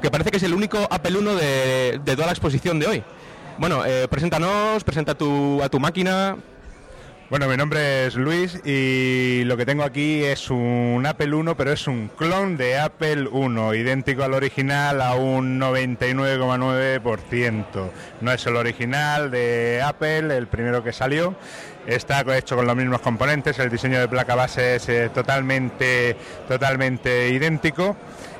[0.00, 3.04] que parece que es el único Apple 1 de, de toda la exposición de hoy.
[3.58, 6.36] Bueno, eh, preséntanos, presenta tu, a tu máquina.
[7.30, 11.70] Bueno, mi nombre es Luis y lo que tengo aquí es un Apple 1, pero
[11.72, 17.62] es un clon de Apple 1, idéntico al original a un 99,9%.
[18.20, 21.36] No es el original de Apple, el primero que salió.
[21.86, 26.16] Está hecho con los mismos componentes, el diseño de placa base es eh, totalmente,
[26.48, 27.96] totalmente idéntico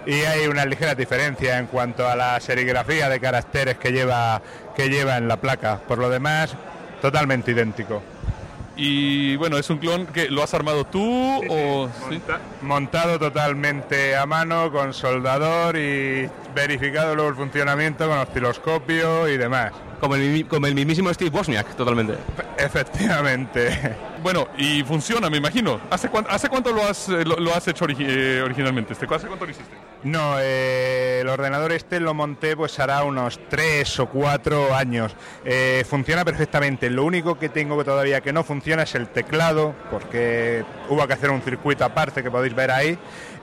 [0.07, 4.41] y hay una ligera diferencia en cuanto a la serigrafía de caracteres que lleva,
[4.75, 5.79] que lleva en la placa.
[5.87, 6.55] Por lo demás,
[7.01, 8.03] totalmente idéntico.
[8.75, 12.15] Y bueno, es un clon que lo has armado tú o ¿sí?
[12.27, 19.37] Monta- montado totalmente a mano con soldador y verificado luego el funcionamiento con osciloscopio y
[19.37, 19.73] demás.
[20.03, 22.15] Como el, mi- como el mismísimo Steve Wozniak, totalmente.
[22.59, 23.97] Efectivamente.
[24.23, 25.81] Bueno, y funciona, me imagino.
[25.91, 28.93] ¿Hace, cuán- hace cuánto lo has, eh, lo, lo has hecho origi- eh, originalmente?
[28.93, 29.05] Este?
[29.13, 29.75] ¿Hace cuánto lo hiciste?
[30.05, 35.17] No, eh, el ordenador este lo monté pues hará unos tres o cuatro años.
[35.45, 36.89] Eh, funciona perfectamente.
[36.89, 41.15] Lo único que tengo que todavía que no funciona es el teclado, porque hubo que
[41.15, 42.97] hacer un circuito aparte que podéis ver ahí.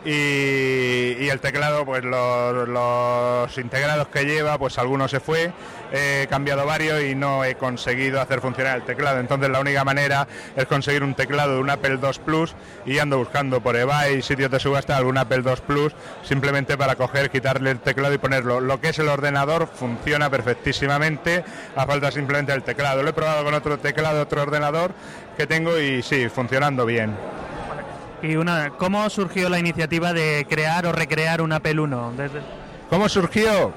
[0.05, 5.51] Y, el teclado, pues los, los integrados que lleva, pues algunos se fue.
[5.91, 9.19] He cambiado varios y no he conseguido hacer funcionar el teclado.
[9.19, 13.17] Entonces la única manera es conseguir un teclado de un Apple II Plus y ando
[13.17, 17.79] buscando por eBay, sitios de subasta, algún Apple II Plus, simplemente para coger, quitarle el
[17.79, 18.61] teclado y ponerlo.
[18.61, 21.43] Lo que es el ordenador funciona perfectísimamente,
[21.75, 23.03] a falta simplemente del teclado.
[23.03, 24.93] Lo he probado con otro teclado, otro ordenador
[25.37, 27.15] que tengo y sí, funcionando bien.
[28.21, 32.13] Y una, ¿cómo surgió la iniciativa de crear o recrear un Apple 1?
[32.17, 32.41] Desde-
[32.89, 33.71] ¿Cómo surgió?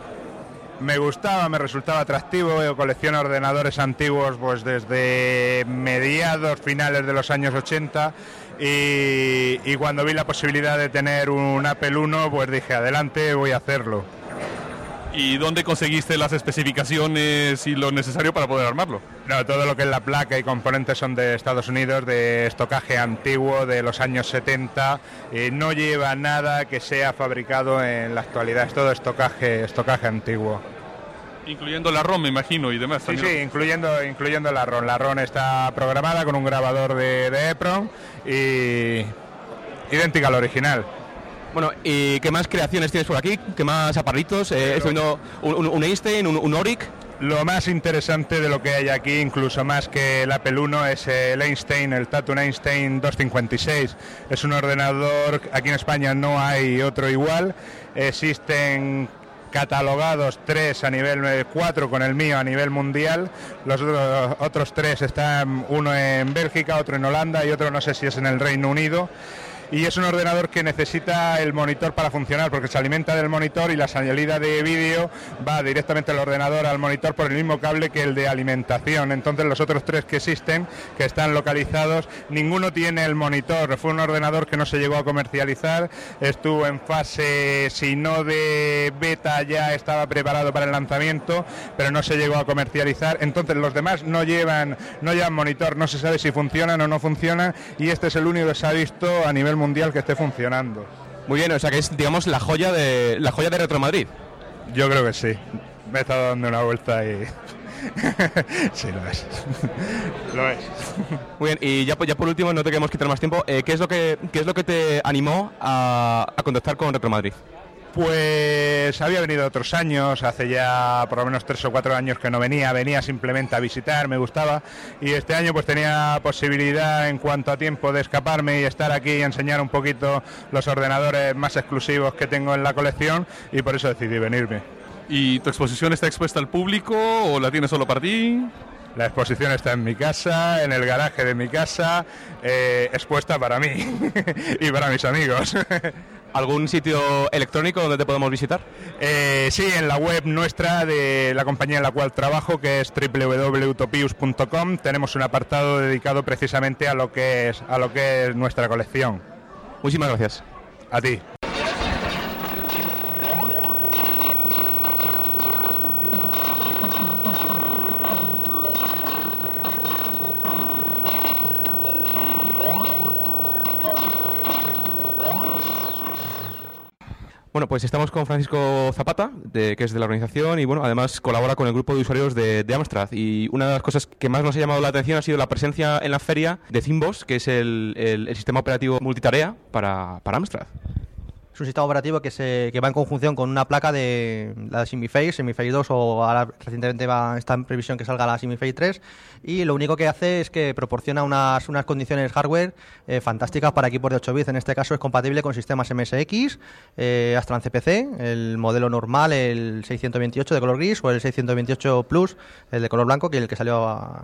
[0.81, 2.62] Me gustaba, me resultaba atractivo.
[2.64, 8.12] Yo colecciono ordenadores antiguos pues desde mediados, finales de los años 80
[8.59, 13.52] y, y cuando vi la posibilidad de tener un Apple 1 pues dije adelante, voy
[13.52, 14.02] a hacerlo.
[15.14, 19.03] ¿Y dónde conseguiste las especificaciones y lo necesario para poder armarlo?
[19.27, 22.96] No, todo lo que es la placa y componentes son de Estados Unidos, de estocaje
[22.96, 25.01] antiguo de los años 70.
[25.33, 30.62] y no lleva nada que sea fabricado en la actualidad, es todo estocaje, estocaje antiguo.
[31.46, 33.03] Incluyendo la ROM, me imagino, y demás.
[33.07, 34.87] Sí, sí, incluyendo, incluyendo la RON.
[34.87, 37.88] La RON está programada con un grabador de, de EPROM
[38.25, 39.05] y
[39.94, 40.87] idéntica al original.
[41.52, 43.38] Bueno, ¿y qué más creaciones tienes por aquí?
[43.54, 44.52] ¿Qué más aparitos?
[44.52, 46.88] Eh, estoy viendo un, Einstein, un, Oric.
[47.20, 51.07] Lo más interesante de lo que hay aquí, incluso más que el Apple 1, es
[51.07, 53.96] el Einstein, el Tatum Einstein 256.
[54.30, 57.55] Es un ordenador, aquí en España no hay otro igual.
[57.94, 59.09] Existen
[59.50, 63.30] catalogados tres a nivel eh, cuatro con el mío a nivel mundial.
[63.66, 63.82] Los
[64.40, 68.16] otros tres están uno en Bélgica, otro en Holanda y otro no sé si es
[68.16, 69.11] en el Reino Unido.
[69.73, 73.70] Y es un ordenador que necesita el monitor para funcionar porque se alimenta del monitor
[73.70, 75.11] y la salida de vídeo
[75.49, 79.12] va directamente al ordenador al monitor por el mismo cable que el de alimentación.
[79.12, 80.66] Entonces los otros tres que existen,
[80.99, 83.79] que están localizados, ninguno tiene el monitor.
[83.79, 85.89] Fue un ordenador que no se llegó a comercializar,
[86.20, 91.47] estuvo en fase, si no de beta, ya estaba preparado para el lanzamiento,
[91.79, 93.16] pero no se llegó a comercializar.
[93.23, 97.01] Entonces los demás no llevan, no llevan monitor, no se sabe si funcionan o no
[97.01, 99.61] funcionan y este es el único que se ha visto a nivel
[99.92, 100.84] que esté funcionando.
[101.28, 104.06] Muy bien, o sea que es, digamos, la joya de la joya de Retro Madrid.
[104.74, 105.34] Yo creo que sí.
[105.92, 107.24] Me he estado dando una vuelta y
[108.72, 109.26] sí, lo es.
[110.34, 110.58] lo es.
[111.38, 113.72] Muy bien, y ya, ya por último, no te queremos quitar más tiempo, eh, ¿qué,
[113.72, 117.32] es lo que, ¿qué es lo que te animó a, a contactar con Retro Madrid?
[117.95, 122.30] Pues había venido otros años, hace ya por lo menos tres o cuatro años que
[122.30, 124.62] no venía, venía simplemente a visitar, me gustaba
[125.03, 129.11] y este año pues tenía posibilidad en cuanto a tiempo de escaparme y estar aquí
[129.11, 130.22] y enseñar un poquito
[130.53, 134.62] los ordenadores más exclusivos que tengo en la colección y por eso decidí venirme.
[135.11, 138.43] ¿Y tu exposición está expuesta al público o la tienes solo para ti?
[138.97, 142.07] La exposición está en mi casa, en el garaje de mi casa,
[142.43, 143.68] eh, expuesta para mí
[144.61, 145.55] y para mis amigos.
[146.33, 148.61] ¿Algún sitio electrónico donde te podemos visitar?
[149.01, 152.93] Eh, sí, en la web nuestra de la compañía en la cual trabajo, que es
[152.93, 158.68] www.utopius.com, tenemos un apartado dedicado precisamente a lo que es a lo que es nuestra
[158.68, 159.20] colección.
[159.83, 160.43] Muchísimas gracias.
[160.91, 161.20] A ti.
[177.53, 181.20] Bueno, pues estamos con Francisco Zapata, de, que es de la organización y bueno, además
[181.20, 183.11] colabora con el grupo de usuarios de, de, Amstrad.
[183.12, 185.50] Y una de las cosas que más nos ha llamado la atención ha sido la
[185.50, 190.66] presencia en la feria de Zimbos, que es el, sistema operativo multitarea para Amstrad.
[191.53, 194.86] Es un sistema operativo que, se, que va en conjunción con una placa de la
[194.86, 199.00] Simiface, Simiface 2 o ahora recientemente va, está en previsión que salga la Simiface 3
[199.44, 202.74] y lo único que hace es que proporciona unas, unas condiciones hardware
[203.07, 204.48] eh, fantásticas para equipos de 8 bits.
[204.48, 206.59] En este caso es compatible con sistemas MSX,
[206.96, 212.38] eh, Astran CPC, el modelo normal, el 628 de color gris o el 628 Plus,
[212.70, 213.80] el de color blanco, que el que salió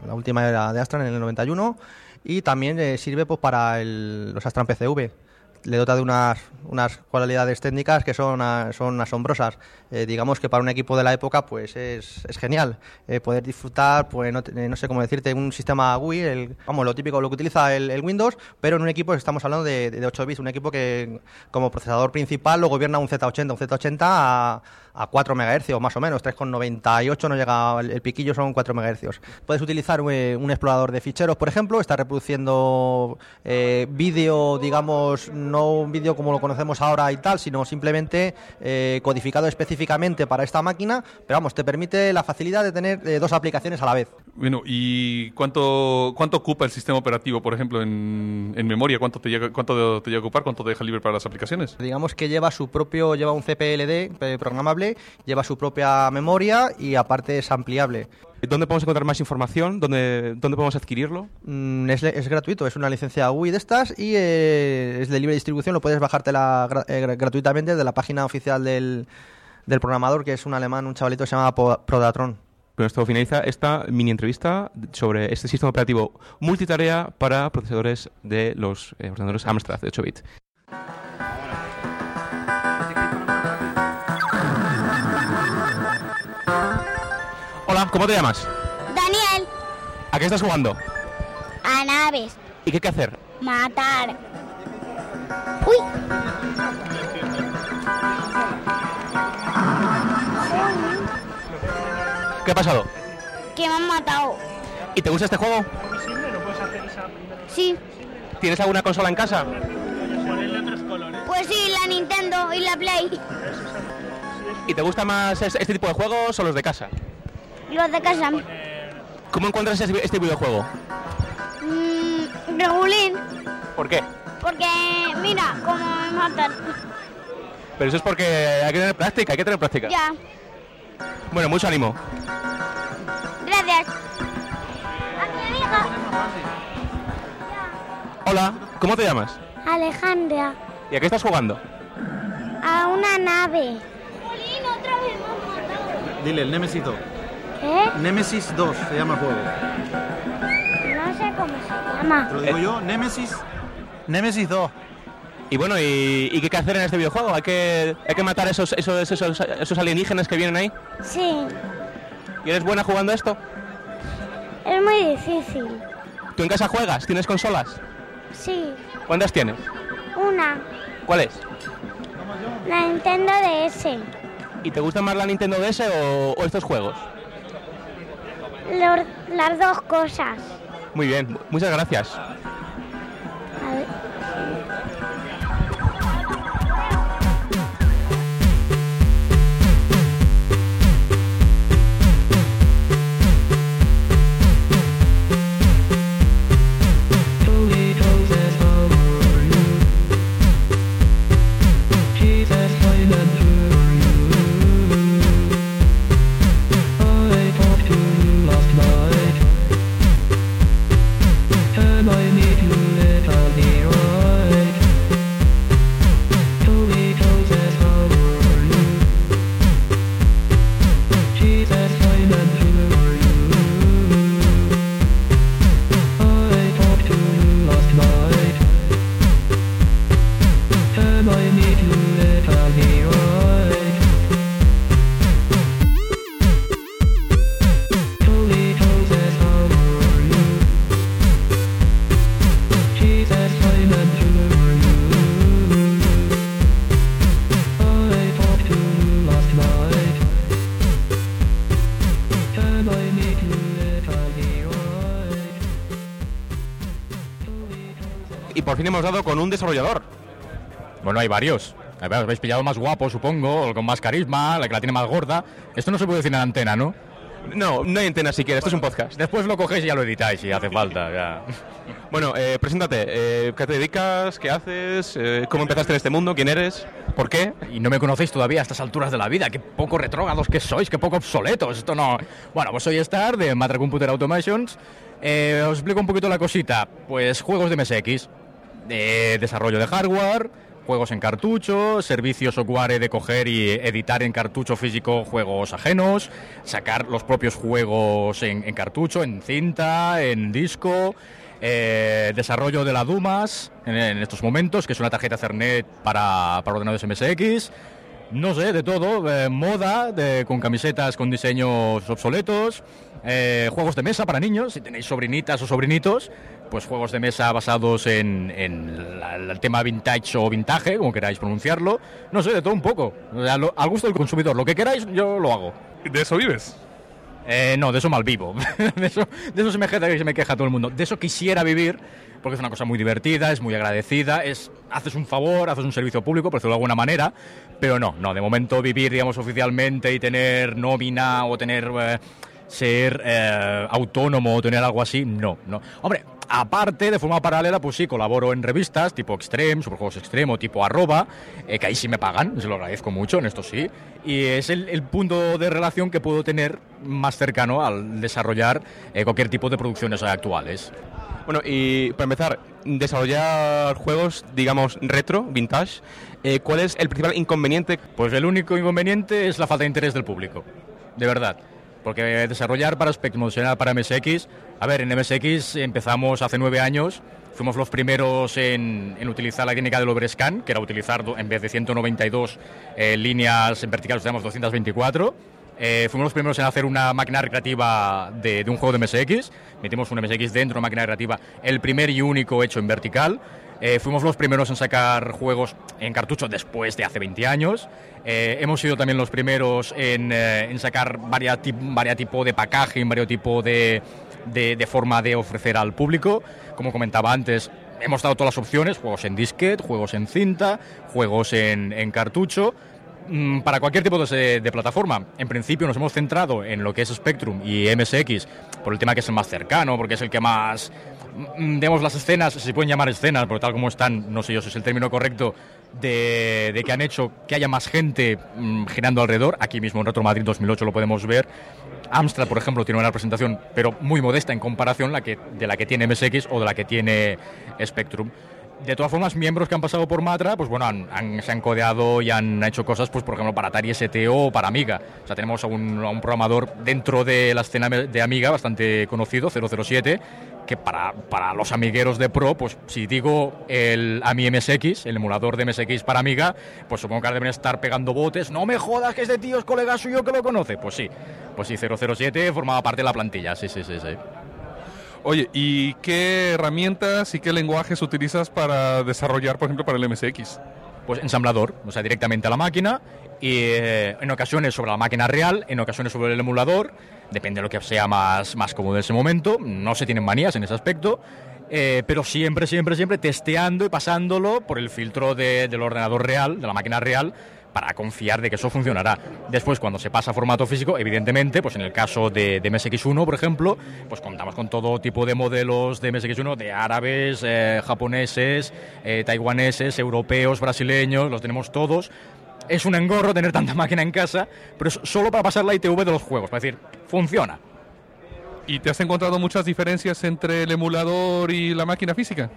[0.07, 1.77] la última era de Astran en el 91
[2.25, 5.11] y también eh, sirve pues, para el, los Astran PCV
[5.65, 8.41] le dota de unas, unas cualidades técnicas que son,
[8.73, 9.59] son asombrosas.
[9.91, 13.43] Eh, digamos que para un equipo de la época pues es, es genial eh, poder
[13.43, 17.31] disfrutar, pues no, no, sé cómo decirte, un sistema GUI, el, vamos, lo típico, lo
[17.31, 20.41] que utiliza el, el Windows, pero en un equipo estamos hablando de, de, 8 bits,
[20.41, 21.21] un equipo que
[21.51, 24.63] como procesador principal lo gobierna un Z80, un Z80 a,
[24.93, 29.21] a 4 MHz más o menos, 3,98 no llega, el, el, piquillo son 4 MHz.
[29.47, 35.73] Puedes utilizar un, un, explorador de ficheros, por ejemplo, está reproduciendo eh, vídeo, digamos, no
[35.73, 39.78] un vídeo como lo conocemos ahora y tal, sino simplemente eh, codificado específicamente
[40.29, 43.87] para esta máquina, pero vamos, te permite la facilidad de tener eh, dos aplicaciones a
[43.87, 44.09] la vez.
[44.35, 48.99] Bueno, ¿y cuánto, cuánto ocupa el sistema operativo, por ejemplo, en, en memoria?
[48.99, 50.43] ¿Cuánto te, llega, ¿Cuánto te llega a ocupar?
[50.43, 51.77] ¿Cuánto te deja libre para las aplicaciones?
[51.79, 57.39] Digamos que lleva su propio, lleva un CPLD programable, lleva su propia memoria y aparte
[57.39, 58.09] es ampliable.
[58.47, 59.81] ¿Dónde podemos encontrar más información?
[59.81, 61.29] ¿Dónde, dónde podemos adquirirlo?
[61.43, 65.35] Mm, es, es, gratuito, es una licencia UI de estas y eh, es de libre
[65.35, 69.09] distribución, lo puedes bajártela gra eh, gratuitamente de la página oficial del,
[69.69, 72.39] del, programador, que es un alemán, un chavalito que se llama Prodatron.
[72.77, 78.95] Con esto finaliza esta mini entrevista sobre este sistema operativo multitarea para procesadores de los
[79.01, 80.25] eh, ordenadores Amstrad de 8 bits.
[87.67, 88.47] Hola, ¿cómo te llamas?
[88.95, 89.49] Daniel.
[90.13, 90.77] ¿A qué estás jugando?
[91.65, 92.37] A naves.
[92.65, 93.19] ¿Y qué hay que hacer?
[93.41, 94.17] Matar.
[95.67, 97.08] Uy.
[102.49, 102.87] ¿Qué ha pasado?
[103.55, 104.39] Que me han matado.
[104.95, 105.67] ¿Y te gusta este juego?
[107.47, 107.77] Sí.
[108.41, 109.45] ¿Tienes alguna consola en casa?
[111.27, 113.21] Pues sí, la Nintendo y la Play.
[114.67, 116.89] ¿Y te gusta más este tipo de juegos o los de casa?
[117.71, 118.33] Los de casa.
[119.31, 120.65] ¿Cómo encuentras este videojuego?
[121.61, 123.13] Mm, regulín.
[123.77, 124.03] ¿Por qué?
[124.41, 124.65] Porque,
[125.21, 126.53] mira, cómo me matan.
[127.77, 129.89] Pero eso es porque hay que tener práctica, hay que tener práctica.
[129.91, 130.15] Ya.
[131.33, 131.95] Bueno, mucho ánimo.
[133.47, 133.87] Gracias.
[133.89, 135.87] A me diga.
[138.27, 139.39] Hola, ¿cómo te llamas?
[139.67, 140.55] Alejandra.
[140.91, 141.61] ¿Y a qué estás jugando?
[142.63, 143.79] A una nave.
[144.25, 146.25] Jolín, otra vez me han matado.
[146.25, 146.95] Dile, el Nemesis 2.
[147.61, 147.91] ¿Qué?
[148.01, 149.35] Nemesis 2 se llama el juego.
[150.97, 152.29] No sé cómo se llama.
[152.29, 152.81] ¿Te lo digo yo?
[152.81, 153.37] Nemesis.
[154.07, 154.71] Nemesis 2.
[155.51, 157.35] Y bueno, ¿y, y qué hay que hacer en este videojuego?
[157.35, 160.73] ¿Hay que, hay que matar esos, esos, esos, esos alienígenas que vienen ahí?
[161.03, 161.33] Sí,
[162.45, 163.37] ¿Y eres buena jugando esto?
[164.65, 165.67] es muy difícil.
[166.37, 167.07] ¿Tú en casa juegas?
[167.07, 167.81] ¿Tienes consolas?
[168.33, 168.73] Sí,
[169.07, 169.57] ¿Cuántas tienes?
[170.17, 170.59] una,
[171.07, 171.31] ¿Cuáles?
[172.69, 173.87] la Nintendo DS.
[174.65, 176.95] ¿Y te gusta más la Nintendo DS o, o estos juegos?
[178.71, 180.39] Los- las dos cosas.
[180.95, 182.19] Muy bien, muchas gracias.
[258.99, 260.03] Hemos dado con un desarrollador.
[261.05, 261.77] Bueno, hay varios.
[262.01, 265.45] Os habéis pillado más guapo, supongo, con más carisma, la que la tiene más gorda.
[265.77, 266.95] Esto no se puede decir en antena, ¿no?
[267.55, 269.17] No, no hay antena siquiera, esto es un podcast.
[269.17, 271.13] Después lo cogéis y ya lo editáis si hace falta.
[271.13, 271.43] Ya.
[272.11, 273.05] Bueno, eh, preséntate.
[273.07, 274.39] Eh, ¿Qué te dedicas?
[274.39, 275.15] ¿Qué haces?
[275.21, 276.35] Eh, ¿Cómo empezaste en este mundo?
[276.35, 276.87] ¿Quién eres?
[277.15, 277.53] ¿Por qué?
[277.71, 279.51] Y no me conocéis todavía a estas alturas de la vida.
[279.51, 281.77] Qué poco retrógados que sois, qué poco obsoletos.
[281.77, 282.17] Esto no.
[282.55, 284.79] Bueno, pues soy Star de Matra Computer Automations.
[285.21, 286.89] Eh, os explico un poquito la cosita.
[287.09, 288.29] Pues juegos de MSX,
[288.89, 290.51] de desarrollo de hardware,
[290.87, 296.31] juegos en cartucho, servicios software de coger y editar en cartucho físico juegos ajenos,
[296.65, 301.15] sacar los propios juegos en, en cartucho, en cinta, en disco.
[301.61, 306.63] eh, desarrollo de la Dumas en, en estos momentos, que es una tarjeta Ethernet para,
[306.65, 307.73] para ordenadores MSX.
[308.31, 312.85] No sé, de todo, eh, moda, de- con camisetas con diseños obsoletos,
[313.25, 316.31] eh, juegos de mesa para niños, si tenéis sobrinitas o sobrinitos,
[316.71, 321.39] pues juegos de mesa basados en, en la- el tema vintage o vintage, como queráis
[321.39, 322.01] pronunciarlo.
[322.33, 323.13] No sé, de todo un poco.
[323.35, 325.73] O sea, lo- al gusto del consumidor, lo que queráis, yo lo hago.
[326.05, 326.77] ¿De eso vives?
[327.47, 328.55] Eh, no, de eso mal vivo.
[328.97, 330.91] de, eso, de eso se me, queja, se me queja todo el mundo.
[330.91, 331.99] De eso quisiera vivir,
[332.43, 335.93] porque es una cosa muy divertida, es muy agradecida, es haces un favor, haces un
[335.93, 337.33] servicio público, por decirlo de alguna manera,
[337.81, 341.91] pero no, no, de momento vivir, digamos, oficialmente y tener nómina o tener...
[342.01, 342.19] eh,
[342.69, 345.81] ser eh, autónomo o tener algo así, no, no.
[346.03, 350.85] Hombre, aparte, de forma paralela, pues sí, colaboro en revistas tipo Extreme, Superjuegos Extremo, tipo
[350.85, 351.27] Arroba,
[351.67, 353.89] eh, que ahí sí me pagan, se lo agradezco mucho, en esto sí.
[354.25, 358.83] Y es el, el punto de relación que puedo tener más cercano al desarrollar
[359.15, 360.93] eh, cualquier tipo de producciones actuales.
[361.47, 366.03] Bueno, y para empezar, desarrollar juegos, digamos, retro, vintage,
[366.45, 367.99] eh, ¿cuál es el principal inconveniente?
[368.17, 370.63] Pues el único inconveniente es la falta de interés del público,
[371.17, 371.57] de verdad.
[372.09, 374.49] Porque desarrollar para Spectrum, para MSX,
[374.81, 377.21] a ver, en MSX empezamos hace nueve años,
[377.53, 381.69] fuimos los primeros en, utilizar la técnica del overscan, que era utilizar en vez de
[381.69, 382.59] 192
[382.97, 385.35] eh, líneas vertical, usamos 224.
[385.79, 389.53] Eh, fuimos los primeros en hacer una máquina recreativa de, de un juego de MSX.
[389.83, 393.39] Metimos un MSX dentro de una máquina recreativa, el primer y único hecho en vertical.
[393.81, 397.89] Eh, fuimos los primeros en sacar juegos en cartucho después de hace 20 años.
[398.25, 403.27] Eh, hemos sido también los primeros en, eh, en sacar varios tipo de packaging, varios
[403.27, 404.03] tipo de,
[404.87, 406.43] forma de ofrecer al público.
[406.77, 410.79] Como comentaba antes, hemos dado todas las opciones, juegos en disquete, juegos en cinta,
[411.13, 412.75] juegos en, cartucho
[413.29, 415.25] mm, para cualquier tipo de, de plataforma.
[415.39, 418.47] En principio nos hemos centrado en lo que es Spectrum y MSX
[418.85, 420.93] por el tema que es el más cercano, porque es el que más,
[421.57, 424.63] mm, digamos, las escenas, se pueden llamar escenas, porque tal como están, no sé yo
[424.63, 425.55] si es el término correcto,
[426.01, 429.57] de, que han hecho que haya más gente mm, girando alrededor.
[429.61, 431.49] Aquí mismo en Retro Madrid 2008 lo podemos ver.
[432.11, 435.77] Amstrad, por ejemplo, tiene una presentación, pero muy modesta en comparación la que, de la
[435.77, 437.39] que tiene MSX o de la que tiene
[437.85, 438.31] Spectrum.
[438.87, 442.23] De todas formas, miembros que han pasado por Matra, pues bueno, han, se han codeado
[442.23, 445.01] y han hecho cosas, pues por ejemplo, para Atari STO o para Amiga.
[445.25, 449.09] O sea, tenemos a un, a un programador dentro de la escena de Amiga bastante
[449.09, 450.21] conocido, 007,
[450.69, 455.57] que para, para los amigueros de Pro, pues si digo el AMI MSX, el emulador
[455.57, 456.55] de MSX para Amiga,
[456.91, 458.51] pues supongo que ahora deben estar pegando botes.
[458.51, 460.77] No me jodas que este tío es colega suyo que lo conoce.
[460.77, 461.09] Pues sí,
[461.57, 464.15] pues sí, 007 formaba parte de la plantilla, sí, sí, sí, sí.
[465.23, 470.61] Oye, ¿y qué herramientas y qué lenguajes utilizas para desarrollar, por ejemplo, para el MSX?
[471.07, 473.01] Pues ensamblador, o sea, directamente a la máquina
[473.41, 476.93] y eh, en ocasiones sobre la máquina real, en ocasiones sobre el emulador,
[477.31, 480.57] depende de lo que sea más, más cómodo en ese momento, no se tienen manías
[480.57, 481.21] en ese aspecto,
[481.71, 486.61] eh, pero siempre, siempre, siempre testeando y pasándolo por el filtro de- del ordenador real,
[486.61, 487.35] de la máquina real,
[487.73, 489.19] para confiar de que eso funcionará.
[489.51, 493.25] Después, cuando se pasa a formato físico, evidentemente, pues en el caso de, de MSX1,
[493.27, 493.77] por ejemplo,
[494.09, 498.73] pues contamos con todo tipo de modelos de MSX1, de árabes, eh, japoneses,
[499.05, 502.11] eh, taiwaneses, europeos, brasileños, los tenemos todos.
[502.69, 504.47] Es un engorro tener tanta máquina en casa,
[504.77, 507.59] pero es solo para pasar la ITV de los juegos, para decir, funciona.
[508.67, 512.51] ¿Y te has encontrado muchas diferencias entre el emulador y la máquina física?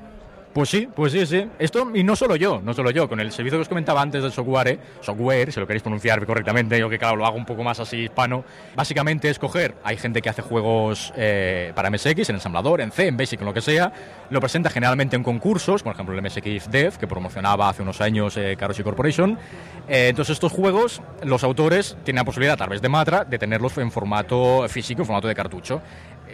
[0.53, 1.47] Pues sí, pues sí, sí.
[1.59, 4.21] Esto, y no solo yo, no solo yo, con el servicio que os comentaba antes
[4.21, 7.63] del software, software, si lo queréis pronunciar correctamente, yo que claro, lo hago un poco
[7.63, 8.43] más así hispano,
[8.75, 13.07] básicamente es coger, hay gente que hace juegos eh, para MSX, en ensamblador, en C,
[13.07, 13.93] en Basic, en lo que sea,
[14.29, 18.35] lo presenta generalmente en concursos, por ejemplo el MSX Dev, que promocionaba hace unos años
[18.35, 19.37] eh, Corporation.
[19.87, 23.77] Eh, entonces estos juegos, los autores tienen la posibilidad a través de Matra de tenerlos
[23.77, 25.81] en formato físico, en formato de cartucho.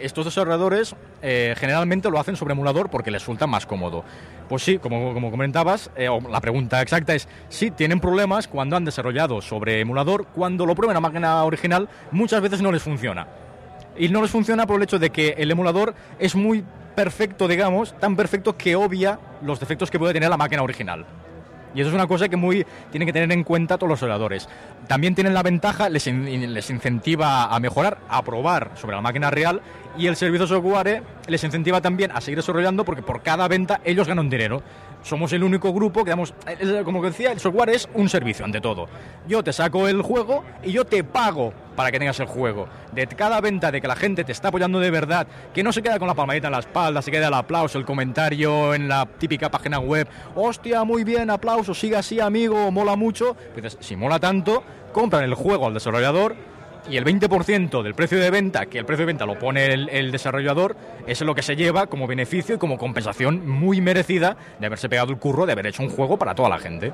[0.02, 4.04] Estos desarrolladores eh, generalmente lo hacen sobre emulador porque les resulta más cómodo.
[4.48, 8.84] Pues sí, como, como comentabas, eh, la pregunta exacta es, sí, tienen problemas cuando han
[8.84, 13.26] desarrollado sobre emulador, cuando lo prueban a máquina original, muchas veces no les funciona.
[13.96, 17.98] Y no les funciona por el hecho de que el emulador es muy perfecto, digamos,
[17.98, 21.06] tan perfecto que obvia los defectos que puede tener la máquina original.
[21.74, 24.48] Y eso es una cosa que muy tienen que tener en cuenta todos los oradores.
[24.86, 29.60] También tienen la ventaja, les, les incentiva a mejorar, a probar sobre la máquina real
[29.96, 34.06] y el servicio software les incentiva también a seguir desarrollando porque por cada venta ellos
[34.08, 34.62] ganan dinero.
[35.02, 38.60] Somos el único grupo que damos, eh, como decía, el software es un servicio ante
[38.60, 38.88] todo.
[39.26, 42.66] Yo te saco el juego y yo te pago para que tengas el juego.
[42.90, 45.80] De cada venta de que la gente te está apoyando de verdad, que no se
[45.80, 49.06] queda con la palmadita en la espalda, se queda el aplauso, el comentario en la
[49.06, 53.36] típica página web, hostia, muy bien, aplauso, sigue así, amigo, mola mucho.
[53.54, 56.34] Pues si mola tanto, compran el juego al desarrollador
[56.90, 59.88] y el 20% del precio de venta, que el precio de venta lo pone el,
[59.90, 60.74] el desarrollador,
[61.06, 65.12] es lo que se lleva como beneficio y como compensación muy merecida de haberse pegado
[65.12, 66.92] el curro, de haber hecho un juego para toda la gente.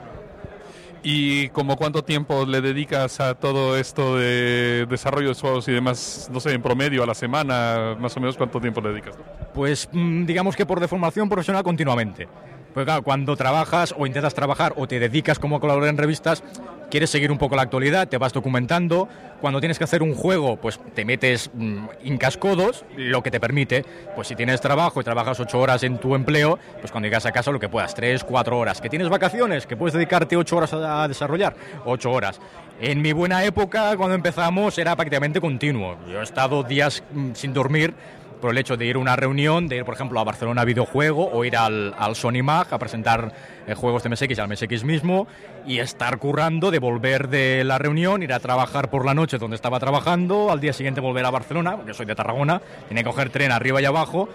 [1.06, 6.30] ¿Y como cuánto tiempo le dedicas a todo esto de desarrollo de juegos y demás?
[6.32, 9.14] No sé, en promedio a la semana, más o menos cuánto tiempo le dedicas.
[9.52, 12.26] Pues mm, digamos que por deformación profesional continuamente.
[12.74, 16.42] Pues claro, cuando trabajas o intentas trabajar o te dedicas como colaborador en revistas,
[16.90, 19.08] quieres seguir un poco la actualidad, te vas documentando.
[19.40, 23.84] Cuando tienes que hacer un juego, pues te metes mm, incascodos, lo que te permite.
[24.16, 27.32] Pues si tienes trabajo y trabajas ocho horas en tu empleo, pues cuando llegas a
[27.32, 28.80] casa lo que puedas, tres, cuatro horas.
[28.80, 31.54] Que tienes vacaciones, que puedes dedicarte ocho horas a, desarrollar,
[31.84, 32.40] ocho horas.
[32.80, 35.96] En mi buena época, cuando empezamos, era prácticamente continuo.
[36.10, 37.94] Yo he estado días mm, sin dormir
[38.44, 41.30] por el hecho de ir a una reunión, de ir, por ejemplo, a Barcelona Videojuego
[41.32, 43.32] o ir al, al Sony Mag a presentar
[43.66, 45.26] eh, juegos de MSX al MSX mismo
[45.66, 49.56] y estar currando, de volver de la reunión, ir a trabajar por la noche donde
[49.56, 53.30] estaba trabajando, al día siguiente volver a Barcelona, porque soy de Tarragona, tenía que coger
[53.30, 54.28] tren arriba y abajo.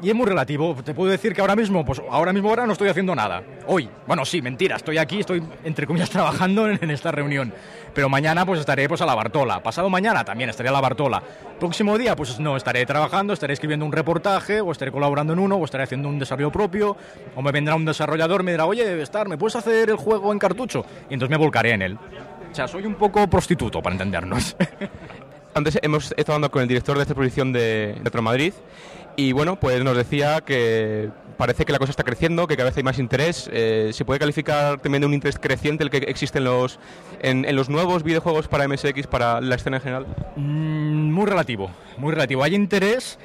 [0.00, 0.76] Y es muy relativo.
[0.84, 3.42] Te puedo decir que ahora mismo, pues ahora mismo ahora no estoy haciendo nada.
[3.66, 7.52] Hoy, bueno, sí, mentira, estoy aquí, estoy entre comillas trabajando en, en esta reunión.
[7.94, 9.62] Pero mañana pues estaré pues a la Bartola.
[9.62, 11.22] Pasado mañana también estaré a la Bartola.
[11.58, 15.56] Próximo día pues no, estaré trabajando, estaré escribiendo un reportaje o estaré colaborando en uno
[15.56, 16.96] o estaré haciendo un desarrollo propio
[17.34, 20.38] o me vendrá un desarrollador me dirá, oye, estar, ¿me puedes hacer el juego en
[20.38, 20.84] cartucho?
[21.10, 21.98] Y entonces me volcaré en él.
[22.50, 24.56] O sea, soy un poco prostituto, para entendernos.
[25.54, 28.52] Antes hemos estado hablando con el director de esta exposición de Retro Madrid
[29.18, 32.76] y bueno, pues nos decía que parece que la cosa está creciendo, que cada vez
[32.76, 33.50] hay más interés.
[33.52, 36.78] Eh, ¿Se puede calificar también de un interés creciente el que existe en los,
[37.20, 40.06] en, los nuevos videojuegos para MSX, para la escena en general?
[40.36, 42.44] Mm, muy relativo, muy relativo.
[42.44, 43.18] Hay interés,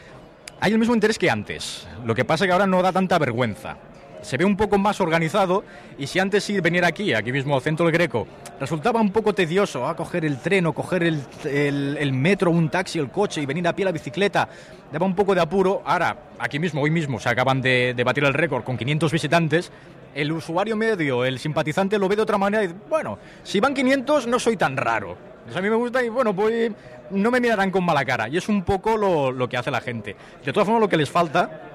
[0.59, 1.87] hay el mismo interés que antes.
[2.03, 3.77] Lo que pasa es que ahora no da tanta vergüenza.
[4.23, 5.63] Se ve un poco más organizado
[5.97, 8.25] y si antes ir venir aquí, aquí mismo al centro del Greco,
[8.59, 13.09] resultaba un poco tedioso, a coger el tren o coger el, metro, un taxi, el
[13.09, 14.47] coche y venir a pie la bicicleta,
[14.91, 15.83] daba un poco de apuro.
[15.85, 19.71] Ahora, aquí mismo, hoy mismo, se acaban de, de batir el récord con 500 visitantes.
[20.15, 23.73] El usuario medio, el simpatizante, lo ve de otra manera y dice, bueno, si van
[23.73, 25.17] 500 no soy tan raro.
[25.43, 26.71] Pues a mí me gusta y bueno, pues
[27.09, 28.29] no me mirarán con mala cara.
[28.29, 30.15] Y es un poco lo, lo que hace la gente.
[30.45, 31.72] De todas formas, lo que les falta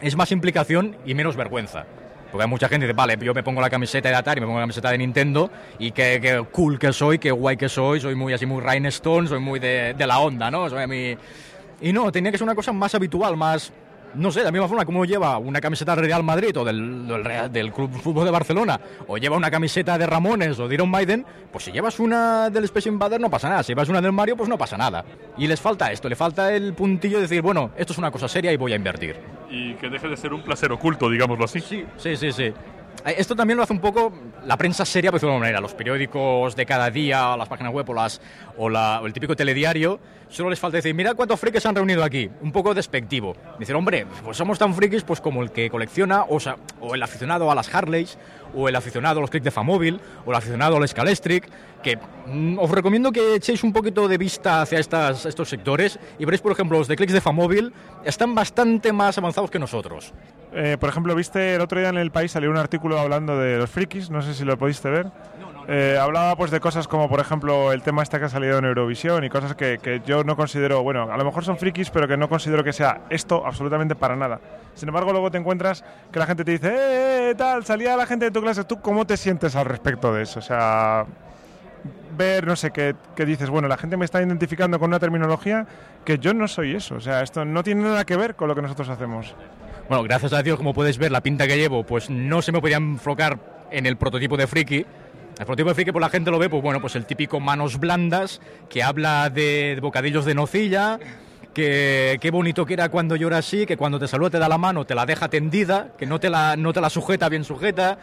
[0.00, 1.86] es más implicación y menos vergüenza.
[2.30, 4.46] Porque hay mucha gente que dice, vale, yo me pongo la camiseta de Atari, me
[4.46, 8.14] pongo la camiseta de Nintendo y qué, cool que soy, qué guay que soy, soy
[8.14, 10.68] muy así, muy Rhinestone, soy muy de, de la onda, ¿no?
[10.68, 11.16] Soy a mí...
[11.80, 13.72] Y no, tenía que ser una cosa más habitual, más,
[14.14, 17.06] no sé, de la misma forma como lleva una camiseta del Real Madrid o del,
[17.06, 20.74] del, Real- del Club Fútbol de Barcelona, o lleva una camiseta de Ramones o de
[20.74, 24.00] Iron Maiden, pues si llevas una del Space Invader no pasa nada, si llevas una
[24.00, 25.04] del Mario pues no pasa nada.
[25.36, 28.28] Y les falta esto, le falta el puntillo de decir, bueno, esto es una cosa
[28.28, 29.16] seria y voy a invertir.
[29.50, 31.60] Y que deje de ser un placer oculto, digámoslo así.
[31.60, 32.52] Sí, sí, sí, sí.
[33.06, 34.12] Eh, Esto también lo hace un poco
[34.46, 35.60] la prensa seria, decirlo de alguna manera.
[35.60, 38.20] Los periódicos de cada día, las páginas web o, las,
[38.56, 41.74] o, la- o el típico telediario, solo les falta decir, mira cuántos frikis se han
[41.74, 42.28] reunido aquí.
[42.42, 43.34] Un poco despectivo.
[43.58, 47.02] Decir, hombre, pues somos tan frikis pues como el que colecciona, o, sea, o el
[47.02, 48.18] aficionado a las Harleys,
[48.54, 51.48] o el aficionado a los clics de Famóvil, o el aficionado al Scalestric,
[51.82, 56.24] que mm, os recomiendo que echéis un poquito de vista hacia estas, estos sectores y
[56.24, 57.72] veréis, por ejemplo, los de clics de Famóvil
[58.04, 60.12] están bastante más avanzados que nosotros.
[60.52, 63.58] Eh, por ejemplo, viste el otro día en el país salió un artículo hablando de
[63.58, 65.06] los frikis, no sé si lo pudiste ver.
[65.70, 68.64] Eh, hablaba pues de cosas como por ejemplo el tema este que ha salido en
[68.64, 72.08] Eurovisión y cosas que, que yo no considero, bueno, a lo mejor son frikis, pero
[72.08, 74.40] que no considero que sea esto absolutamente para nada.
[74.74, 78.06] Sin embargo, luego te encuentras que la gente te dice, eh, eh, tal, salía la
[78.06, 80.38] gente de tu clase, ¿tú cómo te sientes al respecto de eso?
[80.38, 81.04] O sea,
[82.16, 85.66] ver, no sé, que, que dices, bueno, la gente me está identificando con una terminología
[86.06, 86.94] que yo no soy eso.
[86.94, 89.34] O sea, esto no tiene nada que ver con lo que nosotros hacemos.
[89.88, 92.60] Bueno, gracias a Dios, como puedes ver, la pinta que llevo, pues no se me
[92.60, 93.38] podía enfocar
[93.70, 94.76] en el prototipo de friki.
[94.76, 97.80] El prototipo de friki, pues la gente lo ve, pues bueno, pues el típico manos
[97.80, 100.98] blandas, que habla de, bocadillos de nocilla,
[101.54, 104.58] que qué bonito que era cuando llora así, que cuando te saluda te da la
[104.58, 107.96] mano, te la deja tendida, que no te la, no te la sujeta bien sujeta.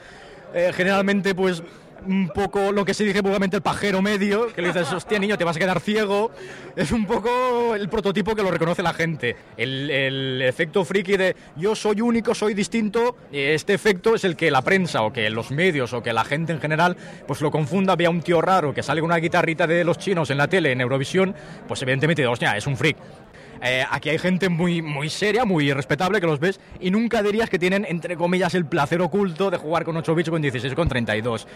[0.56, 1.62] Eh, generalmente, pues
[2.06, 5.38] un poco lo que se dice vulgarmente el pajero medio, que le dices, hostia niño,
[5.38, 6.32] te vas a quedar ciego.
[6.76, 9.36] Es un poco el prototipo que lo reconoce la gente.
[9.58, 14.62] El, efecto friki de yo soy único, soy distinto, este efecto es el que la
[14.62, 16.96] prensa o que los medios o que la gente en general
[17.28, 20.30] pues lo confunda, vea un tío raro que sale con una guitarrita de los chinos
[20.30, 21.36] en la tele, en Eurovisión,
[21.68, 22.98] pues evidentemente, hostia, es un freak.
[23.64, 27.50] Eh, aquí hay gente muy, muy seria, muy respetable que los ves y nunca dirías
[27.50, 30.88] que tienen, entre comillas, el placer oculto de jugar con 8 bits con 16 con
[30.88, 31.48] 32.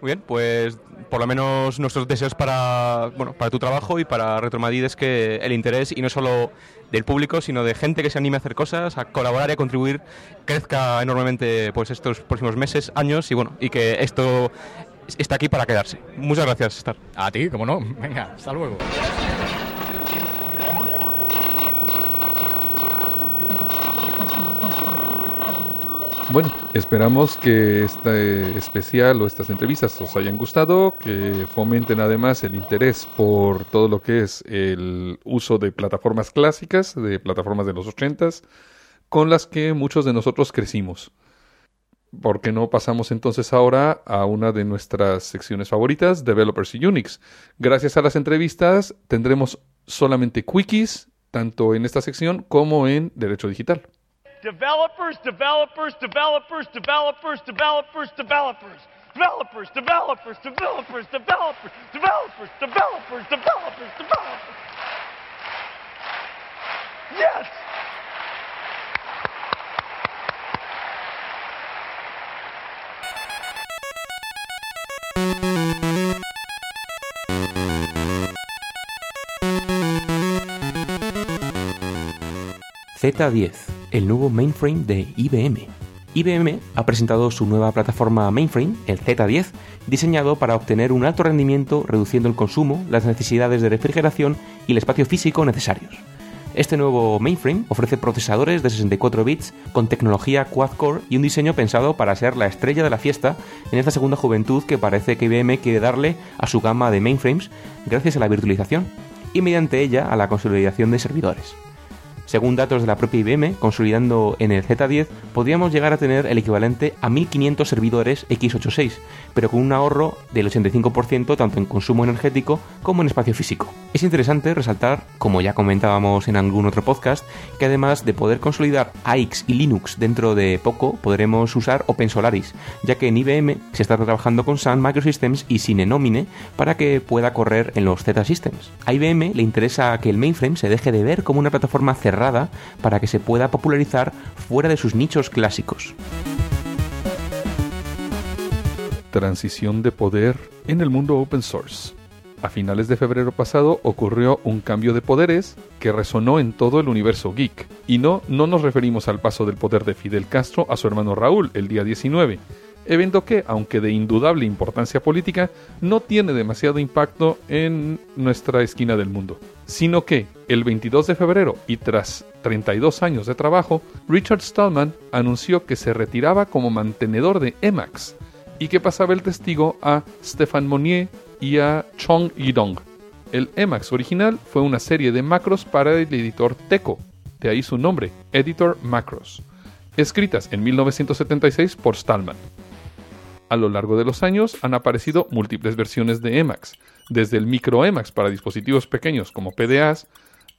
[0.00, 0.78] Muy bien, pues
[1.10, 4.96] por lo menos nuestros deseos para, bueno, para tu trabajo y para Retro Madrid es
[4.96, 6.52] que el interés, y no solo
[6.90, 9.56] del público, sino de gente que se anime a hacer cosas, a colaborar y a
[9.56, 10.00] contribuir,
[10.44, 14.50] crezca enormemente pues estos próximos meses, años y bueno, y que esto
[15.18, 15.98] está aquí para quedarse.
[16.16, 16.96] Muchas gracias, Star.
[17.14, 17.80] A ti, cómo no.
[18.00, 18.78] Venga, hasta luego.
[26.32, 32.54] Bueno, esperamos que este especial o estas entrevistas os hayan gustado, que fomenten además el
[32.54, 37.88] interés por todo lo que es el uso de plataformas clásicas, de plataformas de los
[37.88, 38.44] ochentas,
[39.08, 41.10] con las que muchos de nosotros crecimos.
[42.22, 47.20] ¿Por qué no pasamos entonces ahora a una de nuestras secciones favoritas, Developers y Unix?
[47.58, 53.82] Gracias a las entrevistas tendremos solamente quickies, tanto en esta sección como en Derecho Digital.
[54.42, 58.80] Developers, developers, developers, developers, developers, developers.
[59.12, 64.56] Developers, developers, developers, developers, developers, developers, developers, developers.
[67.18, 67.46] Yes!
[83.00, 85.66] Z10, el nuevo mainframe de IBM.
[86.12, 89.46] IBM ha presentado su nueva plataforma mainframe, el Z10,
[89.86, 94.36] diseñado para obtener un alto rendimiento reduciendo el consumo, las necesidades de refrigeración
[94.66, 95.94] y el espacio físico necesarios.
[96.54, 101.96] Este nuevo mainframe ofrece procesadores de 64 bits con tecnología quad-core y un diseño pensado
[101.96, 103.36] para ser la estrella de la fiesta
[103.70, 107.50] en esta segunda juventud que parece que IBM quiere darle a su gama de mainframes
[107.86, 108.84] gracias a la virtualización
[109.32, 111.54] y mediante ella a la consolidación de servidores.
[112.30, 116.38] Según datos de la propia IBM, consolidando en el Z10, podríamos llegar a tener el
[116.38, 118.92] equivalente a 1500 servidores x86,
[119.34, 123.74] pero con un ahorro del 85% tanto en consumo energético como en espacio físico.
[123.94, 127.24] Es interesante resaltar, como ya comentábamos en algún otro podcast,
[127.58, 132.54] que además de poder consolidar AIX y Linux dentro de poco, podremos usar OpenSolaris,
[132.84, 137.34] ya que en IBM se está trabajando con Sun Microsystems y Cinenomine para que pueda
[137.34, 138.70] correr en los Z-Systems.
[138.86, 142.19] A IBM le interesa que el mainframe se deje de ver como una plataforma cerrada
[142.82, 144.12] para que se pueda popularizar
[144.48, 145.94] fuera de sus nichos clásicos.
[149.10, 151.94] Transición de poder en el mundo open source.
[152.42, 156.88] A finales de febrero pasado ocurrió un cambio de poderes que resonó en todo el
[156.88, 157.66] universo geek.
[157.86, 161.14] Y no, no nos referimos al paso del poder de Fidel Castro a su hermano
[161.14, 162.38] Raúl el día 19,
[162.86, 165.50] evento que, aunque de indudable importancia política,
[165.80, 171.56] no tiene demasiado impacto en nuestra esquina del mundo, sino que el 22 de febrero
[171.66, 177.54] y tras 32 años de trabajo, Richard Stallman anunció que se retiraba como mantenedor de
[177.62, 178.16] Emacs
[178.58, 181.08] y que pasaba el testigo a Stefan Monnier
[181.40, 182.78] y a Chong Yidong.
[183.32, 186.98] El Emacs original fue una serie de macros para el editor Teco,
[187.38, 189.42] de ahí su nombre, Editor Macros,
[189.96, 192.36] escritas en 1976 por Stallman.
[193.50, 196.78] A lo largo de los años han aparecido múltiples versiones de Emacs,
[197.08, 200.06] desde el Micro Emacs para dispositivos pequeños como PDAs,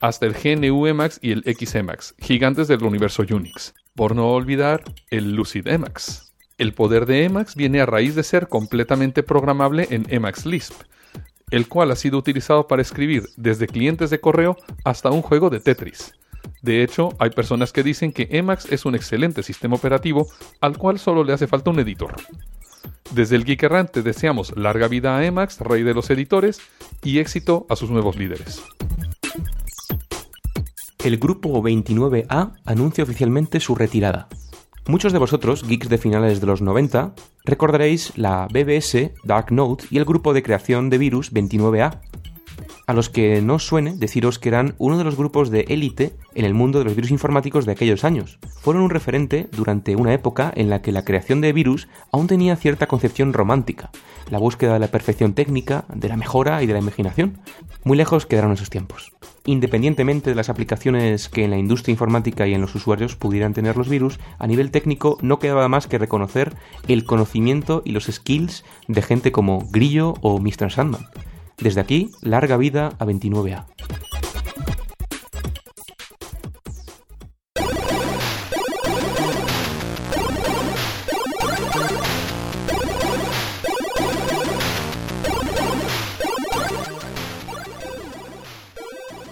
[0.01, 3.73] hasta el GNU Emacs y el XEmacs, gigantes del universo Unix.
[3.95, 6.33] Por no olvidar el Lucid Emacs.
[6.57, 10.73] El poder de Emacs viene a raíz de ser completamente programable en Emacs Lisp,
[11.49, 15.61] el cual ha sido utilizado para escribir desde clientes de correo hasta un juego de
[15.61, 16.13] Tetris.
[16.61, 20.27] De hecho, hay personas que dicen que Emacs es un excelente sistema operativo
[20.59, 22.15] al cual solo le hace falta un editor.
[23.13, 26.61] Desde el Geek Errante deseamos larga vida a Emacs, rey de los editores,
[27.03, 28.63] y éxito a sus nuevos líderes.
[31.03, 34.29] El grupo 29A anuncia oficialmente su retirada.
[34.87, 39.97] Muchos de vosotros, geeks de finales de los 90, recordaréis la BBS, Dark Note y
[39.97, 41.99] el grupo de creación de virus 29A,
[42.91, 46.43] a los que no suene deciros que eran uno de los grupos de élite en
[46.43, 48.37] el mundo de los virus informáticos de aquellos años.
[48.59, 52.57] Fueron un referente durante una época en la que la creación de virus aún tenía
[52.57, 53.91] cierta concepción romántica,
[54.29, 57.39] la búsqueda de la perfección técnica, de la mejora y de la imaginación.
[57.85, 59.13] Muy lejos quedaron esos tiempos.
[59.45, 63.77] Independientemente de las aplicaciones que en la industria informática y en los usuarios pudieran tener
[63.77, 66.57] los virus, a nivel técnico no quedaba más que reconocer
[66.89, 70.69] el conocimiento y los skills de gente como Grillo o Mr.
[70.73, 71.07] Sandman.
[71.61, 73.67] Desde aquí, larga vida a 29A.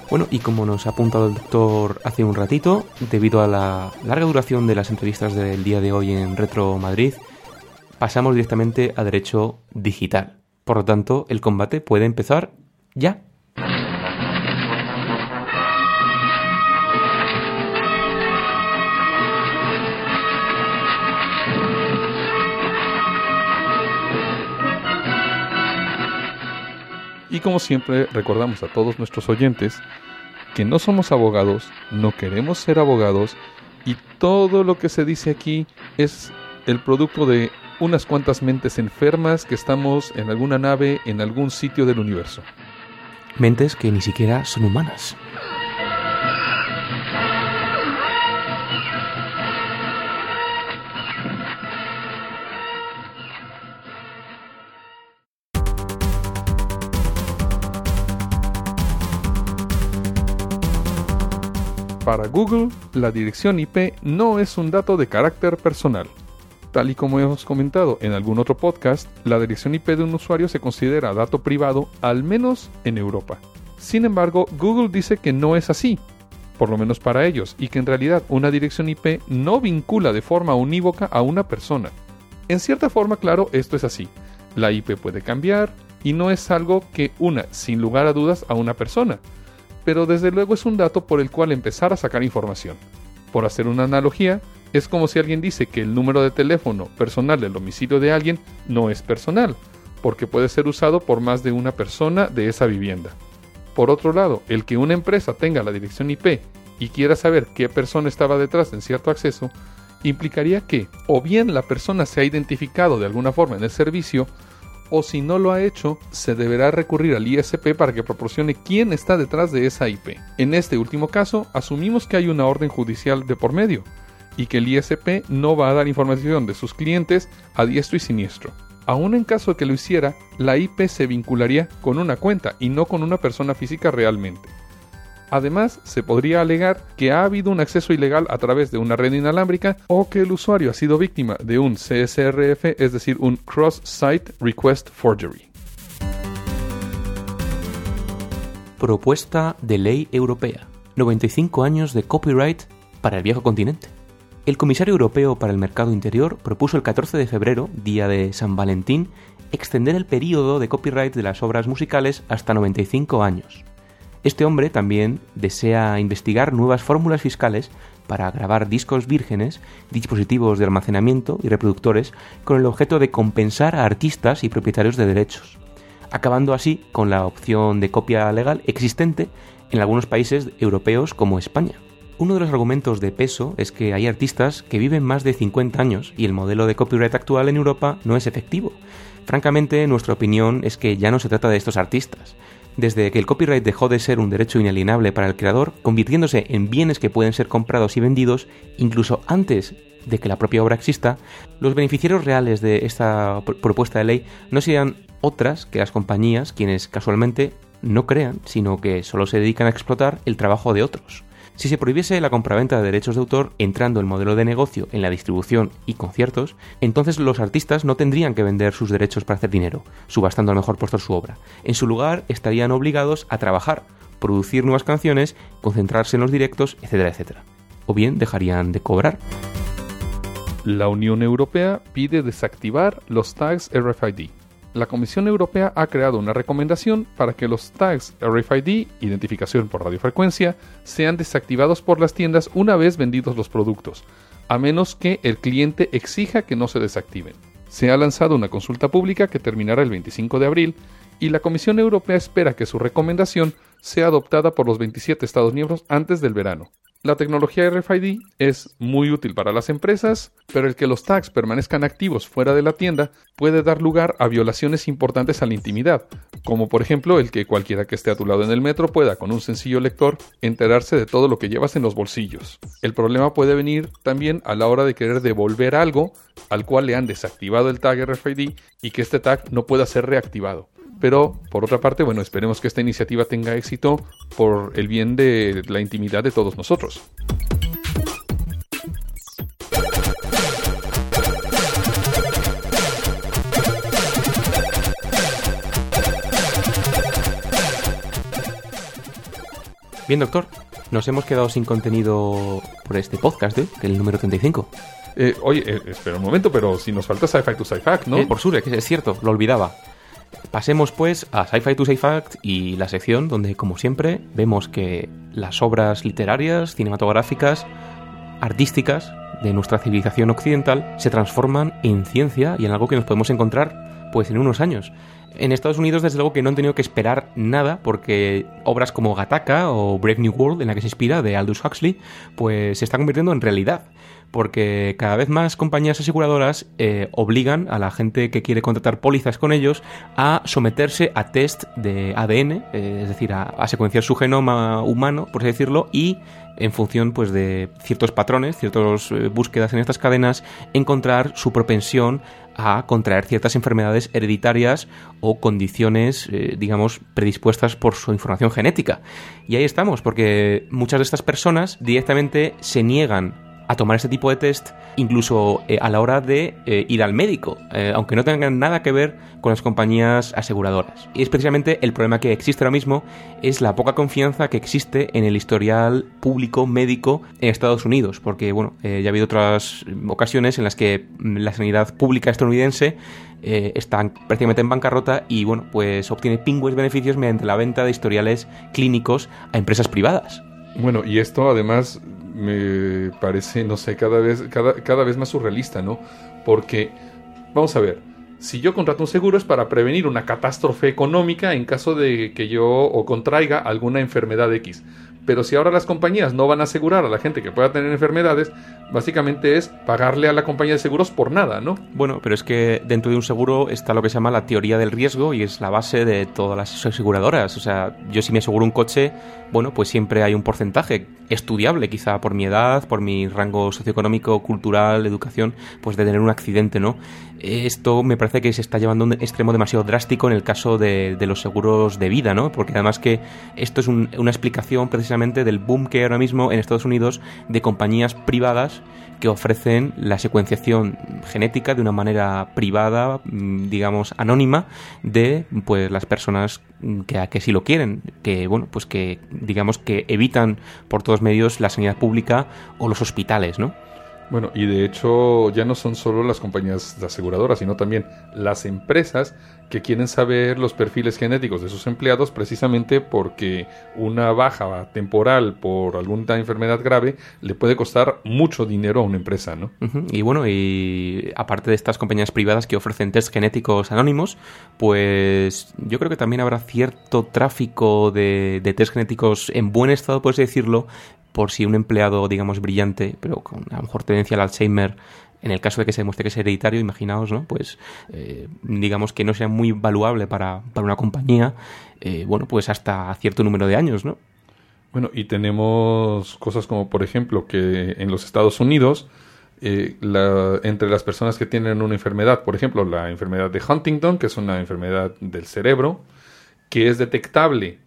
[0.10, 4.26] Bueno, y como nos ha apuntado el doctor hace un ratito, debido a la larga
[4.26, 7.14] duración de las entrevistas del día de hoy en Retro Madrid,
[7.98, 10.39] pasamos directamente a derecho digital.
[10.70, 12.52] Por lo tanto, el combate puede empezar
[12.94, 13.24] ya.
[27.32, 29.82] Y como siempre, recordamos a todos nuestros oyentes
[30.54, 33.36] que no somos abogados, no queremos ser abogados
[33.86, 35.66] y todo lo que se dice aquí
[35.98, 36.32] es
[36.68, 37.50] el producto de
[37.80, 42.42] unas cuantas mentes enfermas que estamos en alguna nave en algún sitio del universo.
[43.38, 45.16] Mentes que ni siquiera son humanas.
[62.10, 66.08] Para Google, la dirección IP no es un dato de carácter personal.
[66.72, 70.48] Tal y como hemos comentado en algún otro podcast, la dirección IP de un usuario
[70.48, 73.40] se considera dato privado, al menos en Europa.
[73.80, 75.98] Sin embargo, Google dice que no es así,
[76.60, 80.22] por lo menos para ellos, y que en realidad una dirección IP no vincula de
[80.22, 81.90] forma unívoca a una persona.
[82.50, 84.08] En cierta forma, claro, esto es así.
[84.56, 88.54] La IP puede cambiar y no es algo que una, sin lugar a dudas, a
[88.54, 89.20] una persona,
[89.86, 92.78] pero desde luego es un dato por el cual empezar a sacar información.
[93.32, 94.42] Por hacer una analogía,
[94.74, 98.40] es como si alguien dice que el número de teléfono personal del domicilio de alguien
[98.68, 99.56] no es personal,
[100.02, 103.12] porque puede ser usado por más de una persona de esa vivienda.
[103.76, 106.42] Por otro lado, el que una empresa tenga la dirección IP
[106.80, 109.50] y quiera saber qué persona estaba detrás en cierto acceso,
[110.04, 114.28] implicaría que o bien la persona se ha identificado de alguna forma en el servicio,
[114.92, 118.92] o si no lo ha hecho, se deberá recurrir al ISP para que proporcione quién
[118.92, 120.18] está detrás de esa IP.
[120.38, 123.84] En este último caso, asumimos que hay una orden judicial de por medio
[124.40, 128.00] y que el ISP no va a dar información de sus clientes a diestro y
[128.00, 128.54] siniestro.
[128.86, 132.70] Aún en caso de que lo hiciera, la IP se vincularía con una cuenta y
[132.70, 134.48] no con una persona física realmente.
[135.30, 139.12] Además, se podría alegar que ha habido un acceso ilegal a través de una red
[139.12, 144.36] inalámbrica o que el usuario ha sido víctima de un CSRF, es decir, un Cross-Site
[144.40, 145.50] Request Forgery.
[148.80, 150.66] Propuesta de ley europea.
[150.96, 152.62] 95 años de copyright
[153.02, 153.99] para el viejo continente.
[154.50, 158.56] El comisario europeo para el mercado interior propuso el 14 de febrero, día de San
[158.56, 159.10] Valentín,
[159.52, 163.64] extender el período de copyright de las obras musicales hasta 95 años.
[164.24, 167.70] Este hombre también desea investigar nuevas fórmulas fiscales
[168.08, 172.12] para grabar discos vírgenes, dispositivos de almacenamiento y reproductores
[172.44, 175.60] con el objeto de compensar a artistas y propietarios de derechos,
[176.10, 179.30] acabando así con la opción de copia legal existente
[179.70, 181.76] en algunos países europeos como España.
[182.20, 185.82] Uno de los argumentos de peso es que hay artistas que viven más de 50
[185.82, 188.74] años y el modelo de copyright actual en Europa no es efectivo.
[189.24, 192.36] Francamente, nuestra opinión es que ya no se trata de estos artistas,
[192.76, 196.70] desde que el copyright dejó de ser un derecho inalienable para el creador, convirtiéndose en
[196.70, 201.18] bienes que pueden ser comprados y vendidos incluso antes de que la propia obra exista,
[201.62, 206.90] los beneficiarios reales de esta propuesta de ley no serían otras que las compañías quienes
[206.90, 211.24] casualmente no crean, sino que solo se dedican a explotar el trabajo de otros.
[211.60, 215.02] Si se prohibiese la compraventa de derechos de autor entrando el modelo de negocio en
[215.02, 219.50] la distribución y conciertos, entonces los artistas no tendrían que vender sus derechos para hacer
[219.50, 221.38] dinero, subastando al mejor postor su obra.
[221.66, 223.84] En su lugar estarían obligados a trabajar,
[224.20, 227.44] producir nuevas canciones, concentrarse en los directos, etcétera, etcétera.
[227.88, 229.20] O bien dejarían de cobrar.
[230.64, 234.30] La Unión Europea pide desactivar los tags RFID
[234.74, 240.56] la Comisión Europea ha creado una recomendación para que los tags RFID, identificación por radiofrecuencia,
[240.84, 244.04] sean desactivados por las tiendas una vez vendidos los productos,
[244.48, 247.34] a menos que el cliente exija que no se desactiven.
[247.68, 250.76] Se ha lanzado una consulta pública que terminará el 25 de abril
[251.20, 255.84] y la Comisión Europea espera que su recomendación sea adoptada por los 27 Estados miembros
[255.88, 256.72] antes del verano.
[257.02, 261.86] La tecnología RFID es muy útil para las empresas, pero el que los tags permanezcan
[261.86, 266.08] activos fuera de la tienda puede dar lugar a violaciones importantes a la intimidad,
[266.44, 269.16] como por ejemplo el que cualquiera que esté a tu lado en el metro pueda
[269.16, 272.60] con un sencillo lector enterarse de todo lo que llevas en los bolsillos.
[272.82, 276.12] El problema puede venir también a la hora de querer devolver algo
[276.50, 280.06] al cual le han desactivado el tag RFID y que este tag no pueda ser
[280.06, 280.68] reactivado.
[281.00, 285.64] Pero, por otra parte, bueno, esperemos que esta iniciativa tenga éxito por el bien de
[285.68, 287.02] la intimidad de todos nosotros.
[300.10, 300.48] Bien, doctor,
[300.90, 303.68] nos hemos quedado sin contenido por este podcast, ¿eh?
[303.80, 304.68] que es el número 35.
[305.16, 308.18] Eh, oye, eh, espera un momento, pero si nos falta Sci-Fi to Sci-Fact, ¿no?
[308.18, 309.76] Eh, por sur, que es cierto, lo olvidaba.
[310.52, 315.62] Pasemos pues a Sci-Fi to Sci-Fact y la sección donde, como siempre, vemos que las
[315.62, 317.66] obras literarias, cinematográficas,
[318.42, 319.14] artísticas
[319.44, 324.10] de nuestra civilización occidental se transforman en ciencia y en algo que nos podemos encontrar
[324.12, 324.92] pues en unos años.
[325.36, 329.14] En Estados Unidos, desde luego que no han tenido que esperar nada, porque obras como
[329.14, 331.98] Gattaca o Brave New World, en la que se inspira, de Aldous Huxley,
[332.36, 333.84] pues se están convirtiendo en realidad.
[334.32, 339.38] Porque cada vez más compañías aseguradoras eh, obligan a la gente que quiere contratar pólizas
[339.38, 339.84] con ellos
[340.16, 345.42] a someterse a test de ADN, eh, es decir, a, secuenciar su genoma humano, por
[345.42, 346.18] así decirlo, y
[346.58, 352.22] en función pues de ciertos patrones, ciertas eh, búsquedas en estas cadenas, encontrar su propensión
[352.56, 354.90] a contraer ciertas enfermedades hereditarias
[355.22, 359.00] o condiciones, digamos, predispuestas por su información genética.
[359.48, 364.32] Y ahí estamos, porque muchas de estas personas directamente se niegan a tomar este tipo
[364.32, 368.24] de test incluso eh, a la hora de eh, ir al médico, eh, aunque no
[368.24, 371.08] tengan nada que ver con las compañías aseguradoras.
[371.14, 373.04] Y es precisamente el problema que existe ahora mismo,
[373.44, 378.52] es la poca confianza que existe en el historial público médico en Estados Unidos, porque
[378.52, 382.98] bueno, ya ha habido otras ocasiones en las que mm, la sanidad pública estadounidense
[383.42, 388.50] están prácticamente en bancarrota y bueno, pues obtiene pingües beneficios mediante la venta de historiales
[388.74, 390.44] clínicos a empresas privadas.
[390.76, 392.02] Bueno, y esto además
[392.40, 396.00] me parece, no sé, cada vez, cada, cada vez más surrealista, ¿no?
[396.46, 396.92] Porque,
[397.54, 398.00] vamos a ver,
[398.40, 402.48] si yo contrato un seguro es para prevenir una catástrofe económica en caso de que
[402.48, 404.84] yo o contraiga alguna enfermedad X.
[405.30, 407.92] Pero si ahora las compañías no van a asegurar a la gente que pueda tener
[407.92, 408.52] enfermedades,
[408.92, 411.76] básicamente es pagarle a la compañía de seguros por nada, ¿no?
[411.94, 414.80] Bueno, pero es que dentro de un seguro está lo que se llama la teoría
[414.80, 417.56] del riesgo y es la base de todas las aseguradoras.
[417.58, 419.12] O sea, yo si me aseguro un coche,
[419.52, 424.42] bueno, pues siempre hay un porcentaje estudiable, quizá por mi edad, por mi rango socioeconómico,
[424.42, 426.98] cultural, educación, pues de tener un accidente, ¿no?
[427.42, 430.78] Esto me parece que se está llevando a un extremo demasiado drástico en el caso
[430.78, 432.52] de, los seguros de vida, ¿no?
[432.52, 433.20] Porque además que
[433.56, 437.20] esto es un- una explicación precisamente del boom que hay ahora mismo en Estados Unidos
[437.50, 438.82] de compañías privadas
[439.20, 440.98] que ofrecen la secuenciación
[441.28, 444.68] genética de una manera privada, mm, digamos, anónima,
[445.04, 446.62] de pues las personas
[447.06, 450.58] que, que sí lo quieren, que bueno, pues que digamos que evitan
[450.88, 452.48] por todos medios la sanidad pública
[452.78, 453.74] o los hospitales, ¿no?
[454.30, 458.06] Bueno, y de hecho ya no son solo las compañías aseguradoras, sino también
[458.36, 459.36] las empresas
[459.70, 465.96] que quieren saber los perfiles genéticos de sus empleados precisamente porque una baja temporal por
[465.96, 469.72] alguna enfermedad grave le puede costar mucho dinero a una empresa, ¿no?
[470.12, 474.38] Y bueno, y aparte de estas compañías privadas que ofrecen test genéticos anónimos,
[474.78, 480.22] pues yo creo que también habrá cierto tráfico de, de test genéticos en buen estado,
[480.22, 480.88] por decirlo,
[481.32, 484.96] por si un empleado, digamos, brillante, pero con a lo mejor tendencia al Alzheimer,
[485.42, 487.44] en el caso de que se demuestre que es hereditario, imaginaos, ¿no?
[487.46, 487.78] Pues
[488.12, 491.54] eh, digamos que no sea muy valuable para, para una compañía,
[492.02, 494.18] eh, bueno, pues hasta cierto número de años, ¿no?
[494.92, 499.08] Bueno, y tenemos cosas como, por ejemplo, que en los Estados Unidos,
[499.62, 504.18] eh, la- entre las personas que tienen una enfermedad, por ejemplo, la enfermedad de Huntington,
[504.18, 506.02] que es una enfermedad del cerebro,
[506.70, 507.80] que es detectable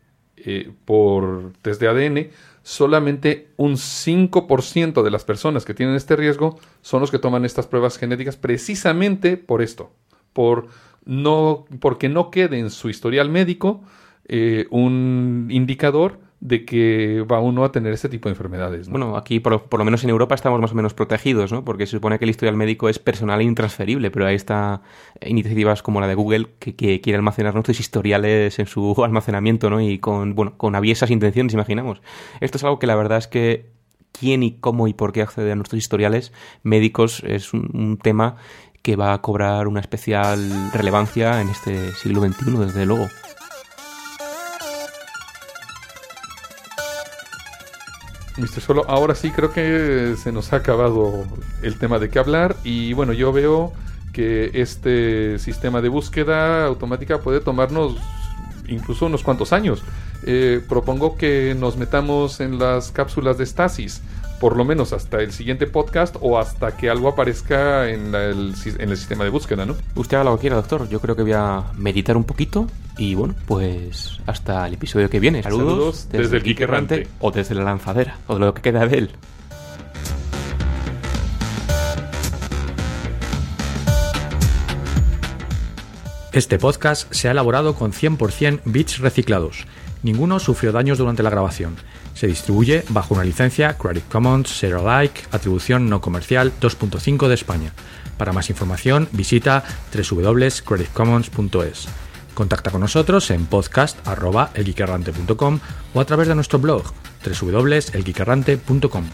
[0.44, 2.30] eh, por test de ADN,
[2.62, 7.66] solamente un 5% de las personas que tienen este riesgo son los que toman estas
[7.66, 9.92] pruebas genéticas precisamente por esto,
[10.32, 10.68] por
[11.04, 13.82] no, porque no quede en su historial médico
[14.26, 18.88] eh, un indicador de que va uno a tener este tipo de enfermedades.
[18.88, 18.99] ¿no?
[18.99, 21.64] Bueno, aquí por, por lo menos en Europa estamos más o menos protegidos, ¿no?
[21.64, 24.82] Porque se supone que el historial médico es personal e intransferible, pero ahí está
[25.24, 29.80] iniciativas como la de Google que, que quiere almacenar nuestros historiales en su almacenamiento, ¿no?
[29.80, 32.03] Y con, bueno, con aviesas intenciones, imaginamos.
[32.40, 33.70] Esto es algo que la verdad es que
[34.11, 36.32] quién y cómo y por qué accede a nuestros historiales
[36.64, 38.34] médicos es un, un tema
[38.82, 43.06] que va a cobrar una especial relevancia en este siglo XXI, desde luego.
[48.36, 48.60] Mr.
[48.60, 51.24] Solo, ahora sí creo que se nos ha acabado
[51.62, 53.72] el tema de qué hablar y bueno, yo veo
[54.12, 57.96] que este sistema de búsqueda automática puede tomarnos
[58.68, 59.82] incluso unos cuantos años.
[60.24, 64.02] Eh, propongo que nos metamos en las cápsulas de estasis,
[64.43, 68.56] por lo menos hasta el siguiente podcast o hasta que algo aparezca en, la- el,
[68.56, 69.77] si- en el sistema de búsqueda, ¿no?
[69.94, 70.89] Usted haga lo que quiera, doctor.
[70.89, 72.66] Yo creo que voy a meditar un poquito
[72.98, 75.44] y bueno, pues hasta el episodio que viene.
[75.44, 77.06] Saludos, Saludos desde el Geek Errante.
[77.20, 79.10] o desde la lanzadera o de lo que queda de él.
[86.32, 89.66] Este podcast se ha elaborado con 100% bits reciclados.
[90.02, 91.77] Ninguno sufrió daños durante la grabación.
[92.14, 97.72] Se distribuye bajo una licencia Creative Commons Share Alike, atribución no comercial 2.5 de España.
[98.16, 99.62] Para más información visita
[99.93, 101.86] www.creativecommons.es.
[102.34, 105.60] Contacta con nosotros en podcast.elgeekerrante.com
[105.94, 106.84] o a través de nuestro blog
[107.24, 109.05] www.elgeekerrante.com.